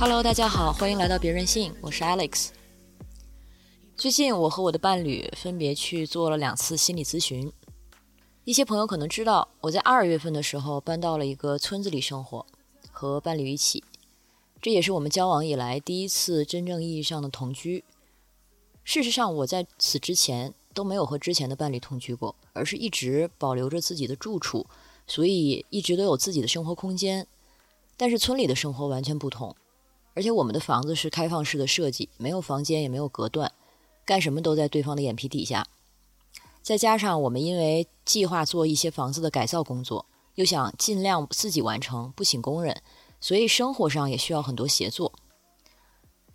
[0.00, 2.48] Hello，大家好，欢迎来到别任性，我是 Alex。
[3.98, 7.52] 最近我和我的伴侣分别去做了两次心理咨询。
[8.44, 12.46] 一些朋友可能知道，我在二月份的时候搬到了一个村子里生活，
[12.90, 13.84] 和伴侣一起。
[14.62, 17.84] 这也是我们交往以来第一次真正意义上的同居。
[18.82, 24.64] 事实上，我在此之前都没有和之前的伴侣同居过，而是一直保留着自己的住处，
[25.06, 27.26] 所以一直都有自己的生活空间。
[27.98, 29.54] 但是村里的生活完全不同。
[30.14, 33.52] 而且我们的房子是开放式的设计，没有房间，也没有隔断，
[34.04, 35.66] 干什么都在对方的眼皮底下。
[36.62, 42.82] 再加上我们因为计划做一些房子的改造工作，又想尽量自己完成，不请工人，
[43.20, 45.12] 所以生活上也需要很多协作。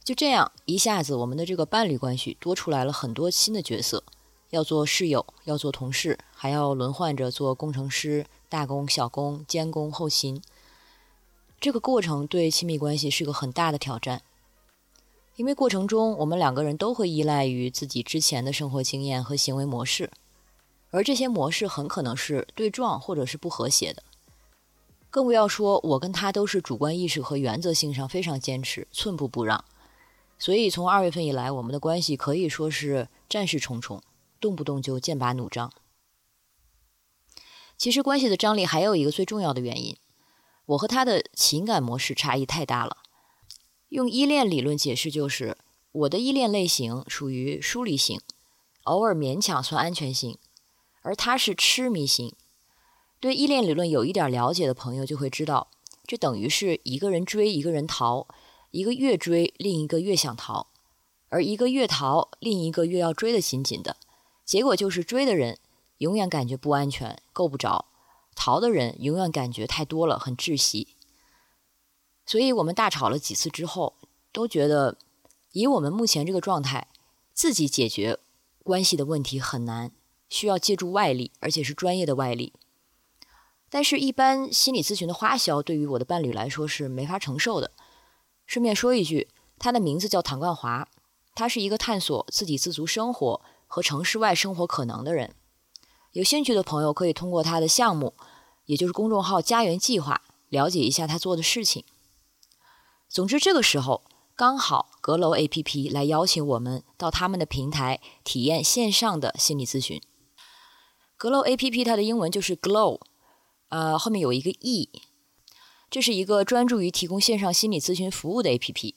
[0.04, 4.04] 就这样，一下子我们的这个伴侣关系多出来了很多新的角色，
[4.52, 10.42] 要做室友，要做同事，还要轮换着做工程师、大工、小工、监工、后勤。
[11.60, 14.22] 这个过程对亲密关系是个很大的挑战，
[15.36, 20.12] 因为过程中我们两个人都会依赖于自己之前的生活经验和行为模式，
[20.92, 24.04] 而这些模式很可能是对撞或者是不和谐的，
[25.10, 29.66] 更不要说我跟他都是主观意识和原则性上非常坚持，寸步不让，
[30.38, 34.04] 所以从二月份以来，我们的关系可以说是战事重重，
[34.40, 35.72] 动不动就剑拔弩张。
[37.78, 39.98] 其实关系的张力还有一个最重要的原因。
[40.66, 42.98] 我和他的情感模式差异太大了。
[43.90, 45.58] 用依恋理论解释，就是
[45.92, 48.20] 我的依恋类型属于疏离型，
[48.84, 50.38] 偶尔勉强算安全型，
[51.02, 52.34] 而他是痴迷型。
[53.20, 55.70] 对依恋理论有一点了解的朋友就会知道，
[56.06, 58.28] 这等于是一个人追一个人逃，
[58.72, 60.68] 一个越追另一个越想逃，
[61.30, 63.98] 而一个越逃另一个越要追得紧紧的，
[64.44, 65.58] 结果就是追的人
[66.00, 67.86] 永远感觉不安全，够不着。
[68.36, 70.90] 逃的人永远感觉太多了，很窒息。
[72.26, 73.96] 所以我们大吵了几次之后，
[74.32, 74.98] 都觉得
[75.54, 76.88] 以我们目前这个状态，
[77.34, 78.20] 自己解决
[78.64, 79.92] 关系的问题很难，
[80.28, 82.54] 需要借助外力，而且是专业的外力。
[83.70, 87.72] 但是，一般心理咨询的花销对于我的伴侣来说是没法承受的。
[88.46, 90.88] 顺便说一句，他的名字叫唐冠华，
[91.34, 95.36] 他是一个探索自给自足生活和城市外生活可能的人。
[96.16, 98.14] 有兴趣的朋友可以通过他的项目，
[98.68, 101.84] 也就是公众号“家园计划”，了解一下他做的事情。
[103.10, 104.02] 总之，这个时候
[104.34, 110.02] 刚好阁楼 APP 来邀请我们到他们的平台体验线上的心理咨询。
[111.18, 113.02] 阁楼 APP 它的英文就是 Glow，
[113.68, 114.90] 呃，后面有一个 E，
[115.90, 118.96] 这是一个专注于提供线上心理咨询服务的 APP。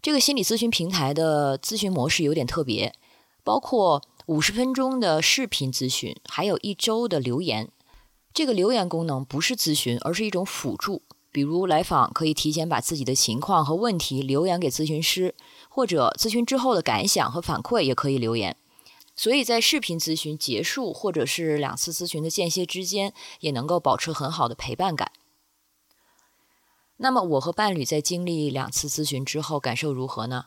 [0.00, 2.94] 这个心理咨询平台的咨询模式有点特别，
[3.44, 4.00] 包括。
[4.26, 7.70] 五十分钟的视频咨询，还有一周的留言。
[8.32, 11.02] 这个留言功能不是咨询，而是一种辅助。
[11.32, 15.34] 比如来访可以提前把自己的情况和问题留言给咨询师，
[15.68, 18.56] 或者咨询之后的感想和反馈也可以留言。
[19.16, 25.12] 所以在视频咨询结束或者是两次咨询的间歇之间，也能够保持很好的陪伴感。
[26.96, 30.46] 那么我和伴侣在经历两次咨询之后，感受如何呢？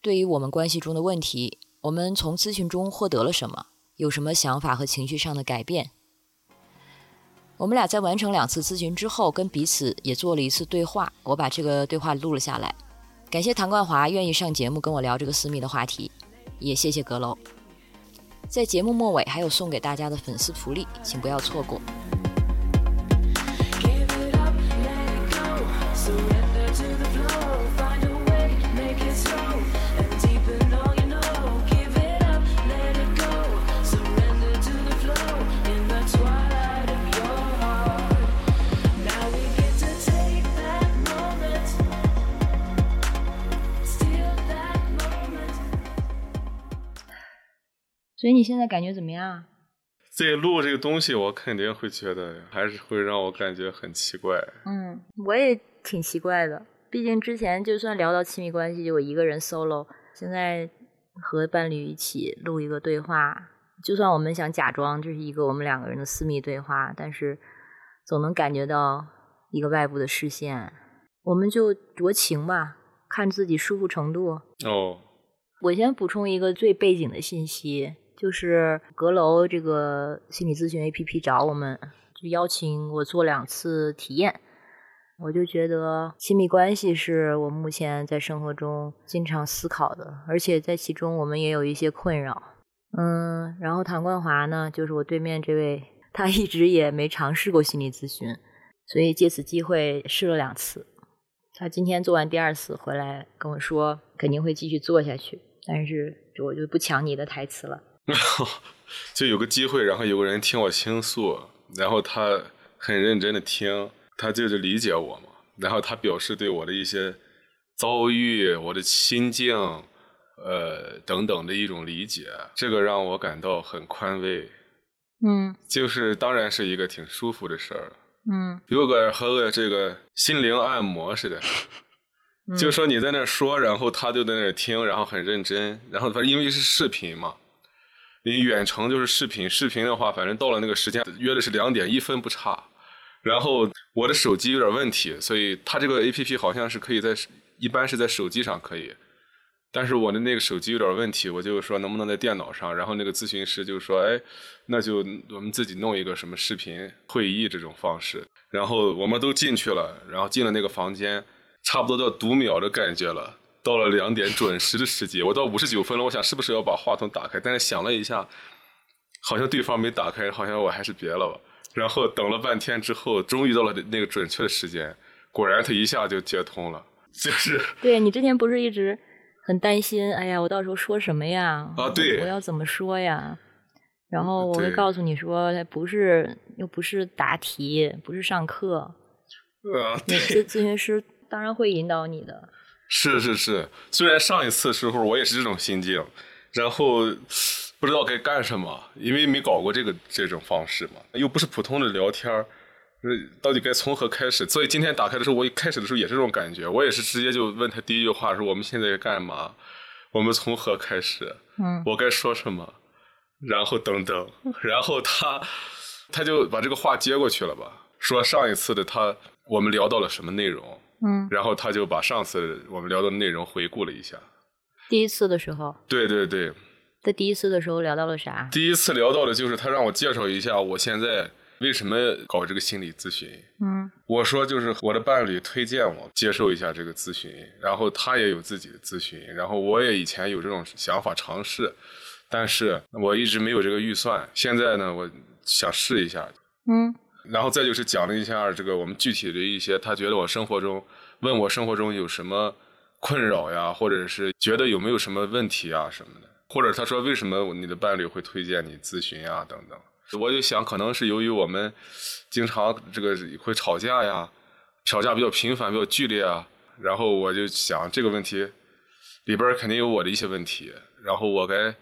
[0.00, 1.58] 对于我们关系中的问题。
[1.84, 3.66] 我们从咨询中获得了什么？
[3.96, 5.90] 有什么想法和情绪上的改变？
[7.58, 11.12] 我们俩在完成两次咨询之后，跟彼此也做了一次对话。
[11.22, 12.74] 我把这个对话录了下来。
[13.28, 16.10] 感谢唐冠华愿意上节目跟我聊这个私密的话题，
[16.58, 17.36] 也谢谢阁楼。
[18.48, 21.78] 在节目末尾还有送给大家的粉丝福利，请不要错过。
[48.16, 49.44] 所以你现在感觉怎么样？
[50.12, 54.38] 自己录这个东西，我肯定会觉得还是会让我感觉很奇怪。
[54.64, 56.64] 嗯，我也挺奇怪的。
[56.88, 59.84] 毕竟之前就算聊到亲密关系，就我一个人 solo，
[60.14, 60.70] 现在
[61.20, 63.50] 和伴侣一起录一个对话，
[63.82, 67.36] 就算我们想假装这是一个我们两个人的私密对话，但是
[68.06, 69.04] 总能感觉到
[69.50, 70.72] 一个外部的视线，
[71.24, 72.76] 我们就酌情吧，
[73.08, 74.40] 看自己舒服程度。
[74.64, 75.00] 哦，
[75.62, 81.78] 我先补充一个最背景的信息，就是阁楼这个心理咨询 APP 找我们，
[82.14, 84.40] 就邀请我做两次体验。
[85.18, 92.42] 我就觉得亲密关系是我目前在生活中经常思考的，而且在其中我们也有一些困扰。
[92.96, 98.28] 嗯，然后唐冠华呢，就是我对面这位，他一直也没尝试过心理咨询，
[98.86, 100.86] 所以借此机会试了两次。
[101.56, 107.80] 他今天做完第二次回来跟我说，肯定会继续做下去，但是我就不抢你的台词了。
[109.14, 111.38] 就有个机会，然后有个人听我倾诉，
[111.76, 112.40] 然后他
[112.78, 113.90] 很认真的听。
[114.16, 117.16] 他就是理解我嘛，然后他表示对我的一些
[117.76, 119.56] 遭遇、我的心境，
[120.36, 124.48] 呃等等的一种理解，这个让我感到很宽慰。
[125.26, 127.92] 嗯，就是当然是一个挺舒服的事儿。
[128.30, 131.40] 嗯，有个和个这个心灵按摩似的，
[132.56, 137.34] 就说你在那说，然后他就在那听，然后很认真，然后他因为是视频嘛，
[138.24, 142.64] 你远程就是视频，视频的话，反正到了那个时间约的是两点，一分不差。
[143.22, 147.14] 然后我的手机有点问题，所以它这个 A P P 好像是可以在
[147.58, 148.94] 一般是在手机上可以，
[149.72, 152.74] 但是我的那个手机有点问题，我就说能不能在电脑上。
[152.74, 154.20] 然后那个咨询师就说：“哎，
[154.66, 154.98] 那就
[155.30, 161.24] 我们自己弄一个什么视频会议这种方式。”然后我们都进去了，然后进了那个房间，
[161.62, 163.38] 差不多到读秒的感觉了。
[163.64, 167.40] 到了两点准时的时间，我到五十九分了，我想是不是要把话筒打开？
[167.40, 168.28] 但是想了一下，
[169.22, 171.40] 好像对方没打开，好像我还是别了吧。
[171.72, 174.94] 然后等了半天之后，终于到了那个准确的时间，
[175.32, 178.98] 果然他一下就接通了，就是对你之前不是一直
[179.46, 181.72] 很担心，哎呀，我到时候说什么呀？
[181.76, 183.38] 啊，对，我要怎么说呀？
[184.10, 188.94] 然后我会告诉你说，不是，又不是答题，不是上课，
[189.82, 192.48] 啊，咨咨询师当然会引导你的。
[192.96, 196.04] 是是是，虽然上一次时候我也是这种心境，
[196.52, 197.06] 然后。
[197.80, 202.46] 不知道该干什么，因为没搞过这个这种方式嘛，又不是普通的聊天儿，
[203.42, 204.48] 到底该从何开始？
[204.48, 209.54] 所以今天打开的时候，我一开始的时候也是这种感觉，我也是直接就问他第一句话说：“我们现在干嘛？
[210.12, 211.36] 我们从何开始？
[211.58, 212.72] 嗯，我该说什么？
[213.46, 214.30] 然后等等，
[214.62, 215.38] 然后他
[216.10, 219.14] 他就把这个话接过去了吧，说上一次的他
[219.50, 220.80] 我们聊到了什么内容？
[221.02, 224.18] 嗯，然后他就把上次我们聊的内容回顾了一下。
[224.88, 226.52] 第一次的时候，对对对。
[227.02, 228.48] 在第一次的时候聊到了啥？
[228.50, 231.30] 第一次聊到的就是他让我介绍一下我现在
[231.60, 231.96] 为什么
[232.26, 233.28] 搞这个心理咨询。
[233.60, 237.30] 嗯，我说就是我的伴侣推荐我接受一下这个咨询，
[237.60, 241.70] 然后他也有自己的咨询，然后我也以前有这种想法尝试，
[242.30, 244.26] 但是我一直没有这个预算。
[244.32, 245.10] 现在呢，我
[245.42, 246.26] 想试一下。
[246.66, 246.94] 嗯，
[247.24, 250.84] 然后再就是讲了一下这个我们具体的一些，他觉得我生活中
[251.20, 252.54] 问我生活中有什么
[253.00, 256.28] 困扰呀，或者是觉得有没有什么问题啊什么的。
[256.46, 261.72] 或者他说为什么你的伴侣会推荐你咨询呀等等，我就想可能是由于我们
[262.30, 264.30] 经常这个会吵架呀，
[264.84, 266.46] 吵架比较频繁比较剧烈啊，
[266.78, 268.46] 然后我就想这个问题
[269.24, 271.74] 里边肯定有我的一些问题，然后我该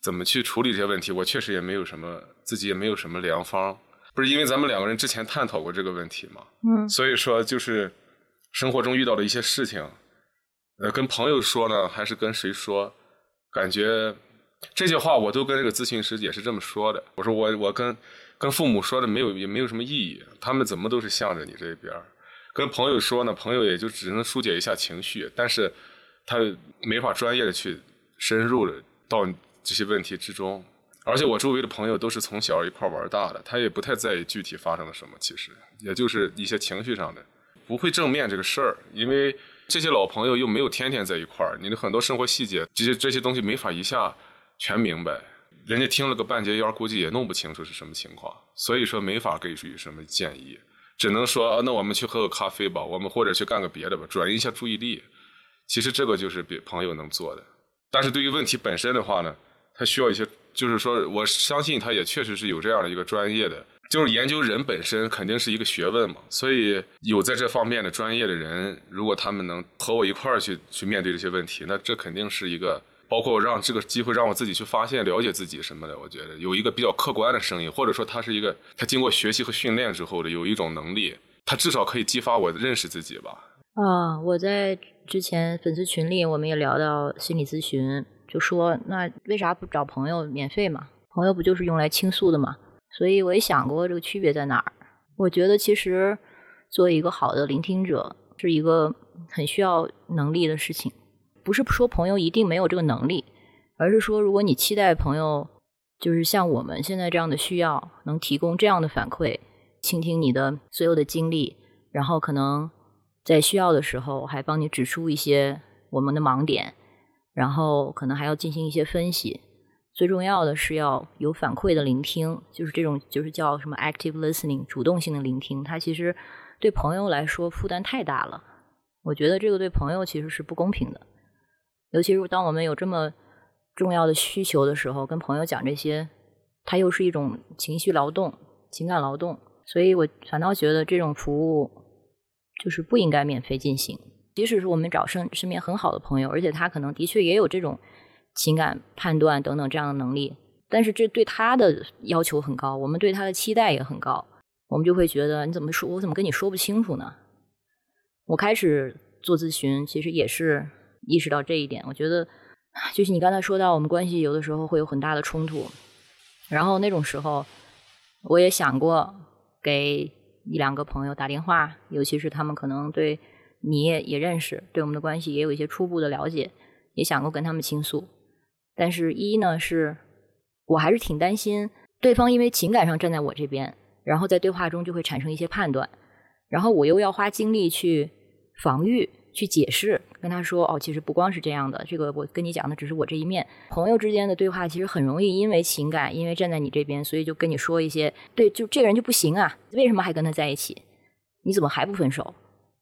[0.00, 1.12] 怎么去处理这些问题？
[1.12, 3.76] 我确实也没有什么自己也没有什么良方，
[4.14, 7.90] 不是因为咱们两个人之前探讨过这个问题嘛，嗯，所以说就是
[8.52, 9.88] 生活中遇到的一些事情，
[10.78, 12.92] 呃，跟朋友说呢，还是跟谁说？
[13.52, 14.14] 感觉
[14.74, 17.02] 这些话我都跟这个咨询师也是这么说的。
[17.16, 17.96] 我说我我跟
[18.38, 21.92] 跟父母说的没有也没有什么意义，他们怎么都是向着你这边
[22.52, 25.72] 跟朋友说呢，朋友也就只能疏解一下情绪，但是
[26.26, 26.38] 他
[26.82, 27.80] 没法专业的去
[28.18, 28.74] 深入的
[29.08, 29.24] 到
[29.64, 30.64] 这些问题之中。
[31.04, 37.24] 而且我周围的朋友都是从小一块玩大的，他也不太在意具体发生了什么，其实也就是一些情绪上的，
[37.66, 39.36] 不会正面这个事儿，因为。
[39.72, 44.12] 这些老朋友又没有天天在一块儿，你的很多生活细节，这些这些东西没法一下
[44.58, 45.22] 全明白。
[45.64, 50.58] 人家听了个半截腰，估计也弄不清楚是什么情况，所以说没法给出什么建议，
[50.98, 55.04] 只能说啊，那我们去喝个咖啡吧，我们或者去干个别的吧，转移一下注意力。
[55.68, 57.44] 其实这个就是别朋友能做的，
[57.92, 59.36] 但是对于问题本身的话呢，
[59.72, 63.64] 他需要一些，就是说我相信他也确实是有这样的一个专业的。
[63.88, 75.98] 就是研究人本身肯定是一个学问嘛，所以有在这方面的专业的人，如果他们能和我一块儿去去面对这些问题，那这肯定是一个包括让这个机会让我自己去发现、了解自己什么的。
[75.98, 83.30] 我觉得有一个比较客观的声音，或者说他是一个他经过学习和训练之后的有一种能力，他至少可以激发我认识自己吧。
[83.74, 90.88] 啊，我在之前粉丝群里我们也聊到心理咨询，就说那为啥不找朋友免费嘛？
[91.12, 92.56] 朋友不就是用来倾诉的嘛？
[92.96, 94.72] 所以我也想过这个区别在哪儿。
[95.16, 96.16] 我觉得其实
[96.70, 98.94] 做一个好的聆听者，是一个
[99.28, 100.92] 很需要能力的事情。
[101.42, 103.24] 不是说朋友一定没有这个能力，
[103.76, 105.48] 而是说如果你期待朋友
[105.98, 109.40] 就是像我们现在这样的需要，能提供这样的反馈，
[109.82, 111.56] 倾听你的所有的经历，
[111.90, 112.70] 然后可能
[113.24, 115.60] 在需要的时候还帮你指出一些
[115.90, 116.74] 我们的盲点，
[117.34, 119.40] 然后可能还要进行一些分析。
[119.92, 125.64] 最重要的是要有反馈的聆听，就是这种就是叫什么 active listening，主动性的聆听。
[125.64, 126.14] 它其实
[126.58, 128.42] 对朋友来说负担太大了，
[129.02, 131.00] 我觉得这个对朋友其实是不公平的。
[131.90, 133.12] 尤其是当我们有这么
[133.74, 136.08] 重要的需求的时候，跟朋友讲这些，
[136.64, 138.32] 它又是一种情绪劳动、
[138.70, 141.68] 情感劳动，所以我反倒觉得这种服务
[142.62, 143.98] 就是不应该免费进行。
[144.40, 147.78] 即使是我们找身身边很好的朋友，而且他可能的确也有这种
[148.34, 150.34] 情感判断等等这样的能力，
[150.70, 154.26] 但是这对他的要求很高，我们对他的期待也很高，
[154.68, 157.12] 我们就会觉得你怎么说，我怎么跟你说不清楚呢？
[158.24, 160.66] 我开始做咨询，其实也是。
[161.06, 162.28] 意识到这一点，我觉得
[162.92, 165.64] 就是你刚才说到，我们关系有的时候会有很大的冲突，
[166.50, 167.44] 然后那种时候，
[168.24, 169.12] 我也想过
[169.62, 170.12] 给
[170.44, 173.18] 一两个朋友打电话，尤其是他们可能对
[173.60, 176.50] 你也也认识，对我们的关系也有一些初步的了解，
[176.94, 178.04] 也想过跟他们倾诉。
[178.74, 179.96] 但是，一呢是，
[180.66, 183.74] 我还是挺担心对方因为情感上站在我这边，
[184.04, 185.88] 然后在对话中就会产生一些判断，
[186.48, 188.10] 然后我又要花精力去
[188.62, 189.10] 防御。
[189.32, 193.46] 去解释，跟他说哦，其实不光是这样的，这个我跟你讲的只是我这一面。
[193.68, 200.82] 朋友之间的对话其实很容易因为情感，因为站在你这边，所以就跟你说一些，对，就这个人就不行啊，为什么还跟他在一起？
[201.44, 202.34] 你怎么还不分手？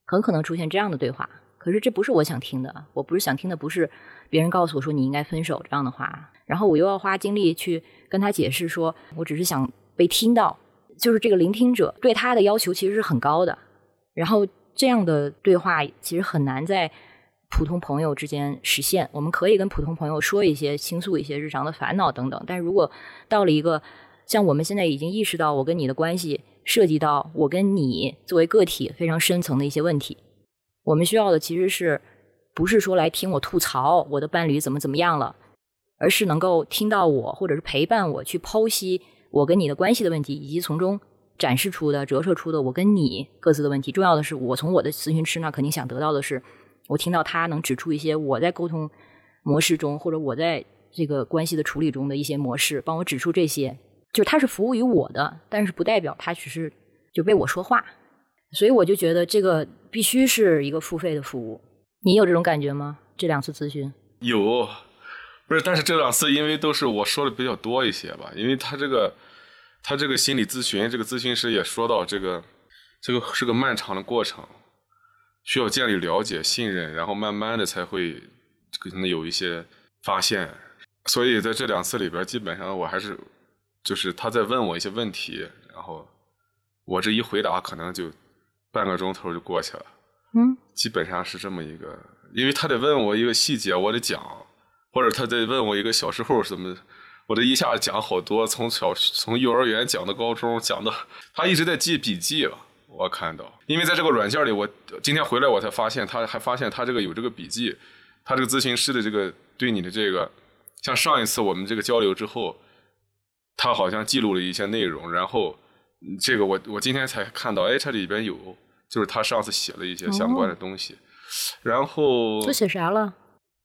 [0.09, 1.29] 很可能出现这样的对话。
[1.57, 3.89] 可是这不是我想听的，我不是想听的，不是
[4.29, 10.59] 别人告诉我说你应该分手这样的话，然后我又要花精力去跟他解释，说我只是想被听到，
[10.97, 13.57] 就是这个聆听者对他的要求其实是很高的，
[14.15, 14.47] 然后。
[14.79, 16.89] 这样的对话其实很难在
[17.51, 19.09] 普通朋友之间实现。
[19.11, 22.89] 我们可以跟普通朋友说一些、倾诉一些日常的烦恼等等，但如果
[23.29, 23.83] 到了一个
[24.25, 30.19] 像我们现在已经意识到，我跟你的关系涉及到我跟你作为个体非常深层的一些问题，
[30.85, 31.99] 我们需要的其实是
[32.55, 35.35] 不是说来听我吐槽我的伴侣怎么怎么样了，
[35.97, 41.01] 而是能够听到我，或者是陪伴我去剖析我跟你的关系的问题，以及从中。
[41.39, 43.93] 展示出的、折射出的，我跟你各自的问题。
[43.93, 46.43] 重要的是，我从我的咨询师那肯定想得到的是，
[46.89, 48.91] 我听到他能指出一些我在沟通
[49.45, 53.79] 模式中，或者我在这个关系的处理中的一些模式，帮我指出这些。
[54.13, 56.73] 就他是服务于我的，但是不代表他只是
[57.13, 57.85] 就为我说话。
[58.53, 61.61] 所以我就觉得这个必须是一个付费的服务。
[62.05, 62.99] 你有这种感觉吗？
[63.17, 64.69] 这两次咨询有，
[65.47, 65.61] 不是？
[65.63, 69.15] 但是这两次因为都是我说的比较多一些吧，因为他这个。
[69.81, 72.43] 他这个心理咨询，这个咨询师也说到，这个
[73.01, 74.45] 这个是个漫长的过程，
[75.45, 78.21] 需要建立了解、信任，然后慢慢的才会
[78.81, 79.65] 可能有一些
[80.03, 80.51] 发现。
[81.07, 83.17] 所以在这两次里边，基本上我还是
[83.89, 86.07] 就是他在问我一些问题，然后
[86.85, 88.13] 我这一回答，可能就
[88.71, 89.87] 半个钟头就过去了。
[90.35, 91.99] 嗯，基本上是这么一个，
[92.35, 94.23] 因为他得问我一个细节，我得讲，
[94.93, 96.77] 或者他得问我一个小时候什么。
[97.29, 100.93] 我这一下讲好多，从小从幼儿园讲到高中，讲到
[101.33, 102.59] 他一直在记笔记了。
[102.89, 104.69] 我看到，因为在这个软件里，我
[105.03, 107.75] 今天回来我才发现，他还发现他这个有这个笔记，
[108.23, 110.31] 他这个咨询师的这个对你的这个，
[110.83, 112.55] 像上一次我们这个交流之后，
[113.59, 115.55] 他好像记录了一些内容，然后
[116.19, 118.35] 这个我我今天才看到，哎，这里边有
[118.89, 120.97] 就是他上次写了一些相关的东西，
[121.63, 123.13] 然后都写啥了？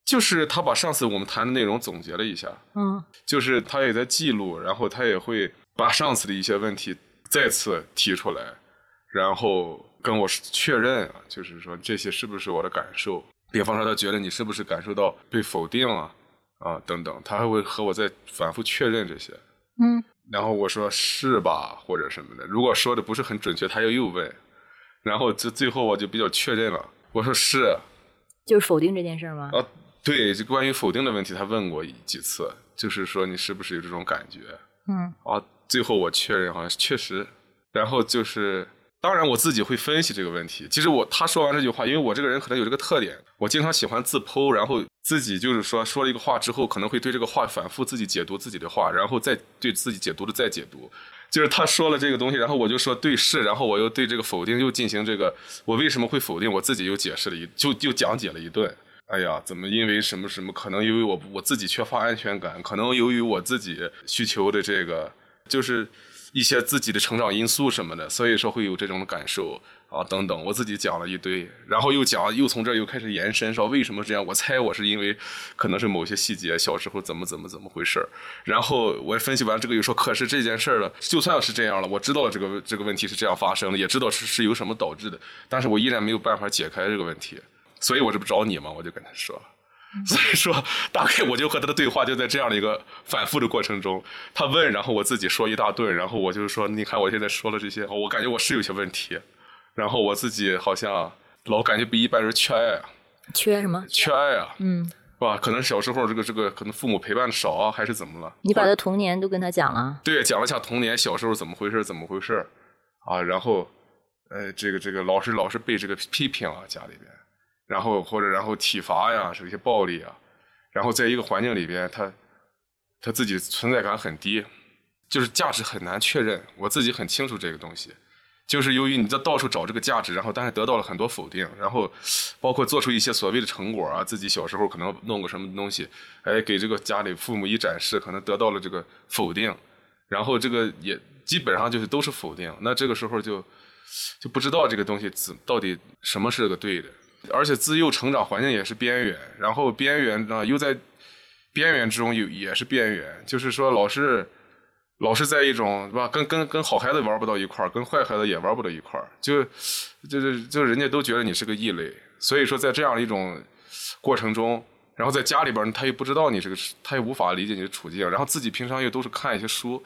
[0.03, 6.93] 就是他把上次我们谈的内容总结了一下，嗯，就是他也在记录，然后他也会把上次的一些问题
[7.29, 8.41] 再次提出来，
[9.13, 13.23] 然后跟我确认啊，就是说这些是不是我的感受？
[13.49, 16.13] 比方说他觉得你是不是感受到被否定啊
[16.59, 19.31] 啊等等，他还会和我再反复确认这些，
[19.81, 24.33] 嗯，然后我说是吧或者什么的，如果说的不是很准确，他又又问，
[25.01, 27.77] 然后就最后我就比较确认了，我说是，
[28.45, 29.49] 就是否定这件事吗？
[29.53, 29.65] 啊。
[30.05, 34.41] 对，就关于否定的问题，他问过几次，就是说你是不是有这种感觉？
[34.89, 37.25] 嗯，啊，最后我确认好像确实，
[37.71, 38.67] 然后就是，
[38.99, 40.67] 当然我自己会分析这个问题。
[40.69, 50.89] 其实我他说完这句话，因为我这个人可能有这个特点，我经常喜欢自剖，然后自己就是说说了一个话之后，可能会对这个话反复自己解读自己的话，然后再对自己解读的再解读。
[51.29, 56.51] 就是他说了这个东西，然后我就说对是，然后我又对这个否定又进行这个，我为什么会否定？
[56.51, 58.73] 我自己又解释了一，就就讲解了一顿。
[59.07, 60.53] 哎呀，怎么因为什么什么？
[60.53, 65.11] 可能由于我我自己缺乏安全感，可能由于我自己需求的这个，
[65.49, 65.87] 就是
[66.31, 69.61] 一些自己的成长因素什么的，所以说会有这种感受
[69.93, 70.43] 啊等等。
[70.43, 74.25] 我自己讲了一堆，然后又讲，又从这又开始延伸，说为什么这样？
[74.25, 75.15] 我猜我是因为
[75.55, 78.09] 可能是某些细节，小时候怎么怎么怎么回事儿。
[78.43, 87.39] 然后我分析完这个，又说，可是这件事儿了，就算是这样了，我知道了这个这个问题是这样发生的，也知道是是由什么导致的，但是我依然没有办法解开这个问题，
[87.79, 88.71] 所以我这不找你吗？
[88.71, 89.41] 我就跟他说。
[90.07, 90.51] 所以说，
[90.91, 99.19] 大概我就和他的对话就在这样的一个反复的过程中，他问，然后我自己说一大顿，然后我就说，你看我现在说了这些，我感觉我是有些问题，
[99.75, 101.11] 然后我自己好像
[101.45, 102.89] 老感觉比一般人缺爱啊，
[103.33, 103.85] 缺什么？
[103.87, 105.37] 缺爱啊，嗯，是吧？
[105.37, 108.33] 可能小时候这个这个可能父母陪伴的少啊，还是怎么了？
[108.41, 109.99] 你把他童年都跟他讲了？
[110.03, 112.45] 对，讲了下童年小时候怎么回事，怎么回事
[113.05, 113.21] 啊？
[113.21, 113.69] 然后，
[114.29, 117.09] 呃，这个这个老是老是被这个批评啊，家里边。
[117.65, 120.13] 然后或者然后体罚呀，是一些暴力啊，
[120.71, 122.11] 然后在一个环境里边，他
[123.01, 124.45] 他自己存在感很低，
[125.09, 126.43] 就是价值很难确认。
[126.57, 127.93] 我自己很清楚这个东西，
[128.45, 131.91] 就是由于你在到处找这个价值，然后但是得到了很多否定，然后
[132.39, 135.87] 包括做出一些所谓的成果啊，自己小时候可能弄个什么东西，
[136.23, 139.55] 哎，给这个家里父母一展示，可能得到了这个否定，
[140.07, 143.43] 然后这个也基本上就是都是否定，那这个时候就
[144.19, 146.89] 就不知道这个东西怎到底什么是个对的。
[147.31, 150.77] 而且自幼成长环境也是边缘，然后边缘呢又在
[151.53, 154.29] 边缘之中有也是边缘，就是说老是
[154.99, 159.43] 老是在一种是吧，跟跟跟好孩子玩不到一块儿，跟坏孩子也玩不到一块儿，就
[160.09, 163.41] 就是就人家都觉得你是个异类，所以说在这样一种
[163.99, 169.83] 过程中，然后在家里边他又不知道你这个，他也无法理解你的处境，然后自己平常又都是看一些书，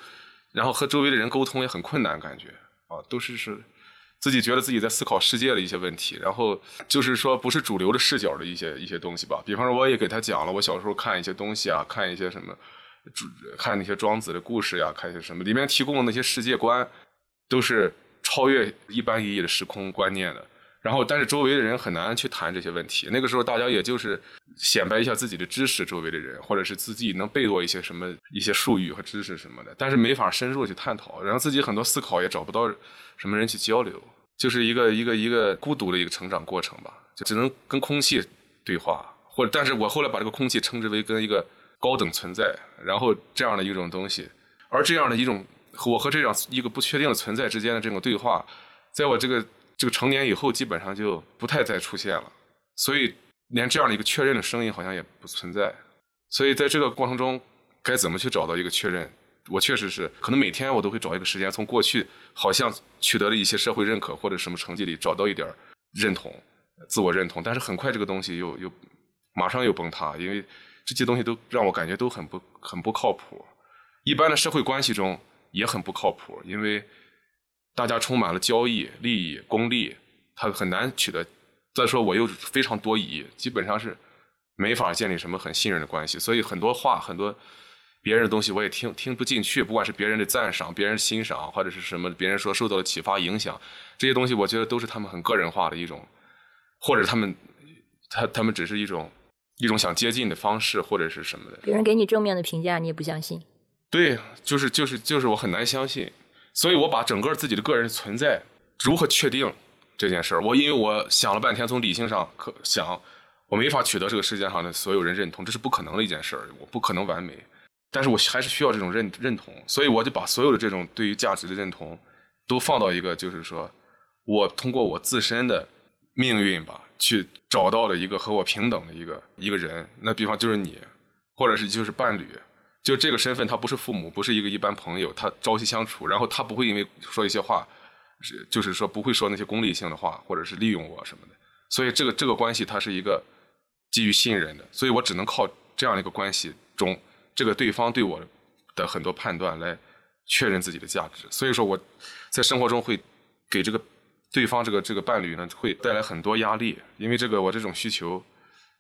[0.52, 2.50] 然后和周围的人沟通也很困难，感觉
[2.88, 3.58] 啊都是是。
[4.20, 9.44] 自己觉得自己在思考世界的一些问题，然后就是说不是主流的视角的一些一些东西吧。
[9.46, 12.58] 比方说，我也给他讲了我小时候看一些东西啊，看一些什么，
[13.58, 16.88] 看那些庄子的故事呀，看一些什么，里面提供的那些世界观
[17.50, 20.46] 都是超越一般意义的时空观念的。
[20.80, 23.10] 然后，但是周围的人很难去谈这些问题。
[23.12, 24.22] 那个时候，大家也就是
[24.56, 31.22] 显摆一下自己的知识，周围的人或者是自己能背过一些什么一些术语和知识什么的，但是没法深入去探讨。
[31.22, 32.74] 然后自己很多思考也找不到
[33.18, 34.02] 什么人去交流，
[34.38, 38.24] 就是一个一个一个孤独的一个成长过程吧，就只能跟空气
[38.64, 39.14] 对话。
[39.26, 41.46] 或者，但是我后来把这个空气称之为跟一个
[41.80, 44.30] 高等存在，然后这样的一种东西。
[44.70, 45.46] 而这样的一种
[45.86, 48.46] 我和这样一个不确定的存在之间的这种对话，
[48.94, 49.46] 在我这个。
[49.80, 52.32] 这个成年以后基本上就不太再出现了，
[52.78, 53.14] 所以
[53.50, 55.72] 连这样的一个确认的声音好像也不存在。
[56.30, 57.40] 所以在这个过程中，
[57.84, 59.08] 该怎么去找到一个确认？
[59.52, 65.48] 我确实是可能每天我都会找一个时间，从过去好像取得了一些社会认可或者什么成绩里找到一点
[65.94, 66.34] 认同、
[66.90, 68.72] 自我认同，但是很快这个东西又又
[69.36, 70.44] 马上又崩塌，因为
[70.88, 73.46] 这些东西都让我感觉都很不很不靠谱。
[74.06, 75.20] 一般的社会关系中
[75.52, 76.84] 也很不靠谱，因为。
[77.76, 79.96] 大家充满了交易、利益、功利，
[80.36, 81.24] 他很难取得。
[81.76, 83.96] 再说我又非常多疑，基本上是
[84.56, 86.18] 没法建立什么很信任的关系。
[86.18, 87.38] 所以很多话、很多
[88.02, 89.62] 别人的东西我也听听不进去。
[89.62, 93.62] 不管是别人的赞赏、别人的欣赏，或者是什么别人说受到了启发、影响，
[93.96, 96.04] 这些东西我觉得都是他们很个人化的一种，
[96.80, 97.36] 或者他们
[98.10, 99.12] 他他们只是一种
[99.58, 101.58] 一种想接近的方式，或者是什么的。
[101.64, 103.42] 别人给你正面的评价，你也不相信？
[103.90, 106.12] 对，就是就是就是我很难相信。
[106.54, 108.42] 所以，我把整个自己的个人存在
[108.84, 109.54] 如何确定
[109.96, 113.00] 这件事儿，我因为我想了半天，从理性上可想，
[113.48, 117.34] 我没法取得这个世界上的所有人认同，这是不可能的一件事儿，我不可能完美，
[117.92, 121.98] 但是我还是需要这种认认同，所以我就把所有的这种对于价值的认同
[122.48, 123.70] 都放到一个，就是说
[124.26, 125.68] 我通过我自身的
[126.14, 130.78] 命运吧，去找到了一个和我平等的一个一个人，那比方就是你，
[131.36, 132.28] 或者是就是伴侣。
[132.84, 137.68] 就这个身份，他不是父母，不是一个一般朋友，他朝夕相处，然后他不会因为说一些话，
[138.22, 141.34] 是就是说不会说那些功利性的话，或者是利用我什么的，
[141.70, 143.22] 所以这个这个关系它是一个
[143.92, 146.98] 基于信任的，所以我只能靠这样的一个关系中，
[147.36, 148.22] 这个对方对我
[148.74, 149.78] 的很多判断来
[150.26, 151.78] 确认自己的价值，所以说我
[152.30, 152.98] 在生活中会
[153.50, 153.82] 给这个
[154.32, 158.24] 对方这个这个伴侣呢会带来很多压力，因为这个我这种需求。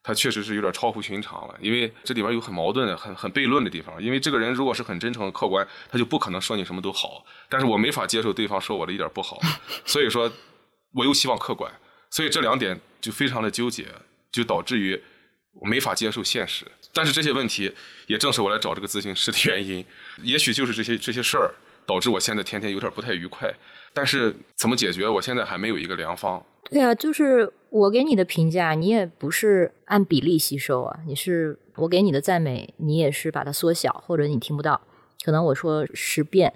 [0.04, 4.02] 他确实是有点超乎寻常了，因为这里边有很矛盾的、很很悖论的地方。
[4.02, 7.26] 因为这个人如果是很真诚、客观，他就不可能说你什么都好。
[7.50, 9.38] 但是我没法接受对方说我的一点不好，
[9.86, 10.32] 所以说
[10.94, 11.70] 我又希望客观，
[12.10, 13.86] 所以这两点就非常的纠结，
[14.32, 14.98] 就导致于
[15.56, 16.66] 我没法接受现实。
[16.94, 17.74] 但是这些问题
[18.06, 19.84] 也正是我来找这个咨询师的原因，
[20.24, 21.54] 也许就是这些这些事儿
[21.88, 23.52] 导致我现在天天有点不太愉快。
[23.94, 26.46] 但是怎么解决，我现在还没有一个良方。
[26.70, 31.00] 对啊，就是我给你的评价，你也不是按比例吸收啊。
[31.08, 34.82] 你是我给你的赞美，你也是把它缩小，或者你听不到。
[35.24, 36.54] 可能我说十遍，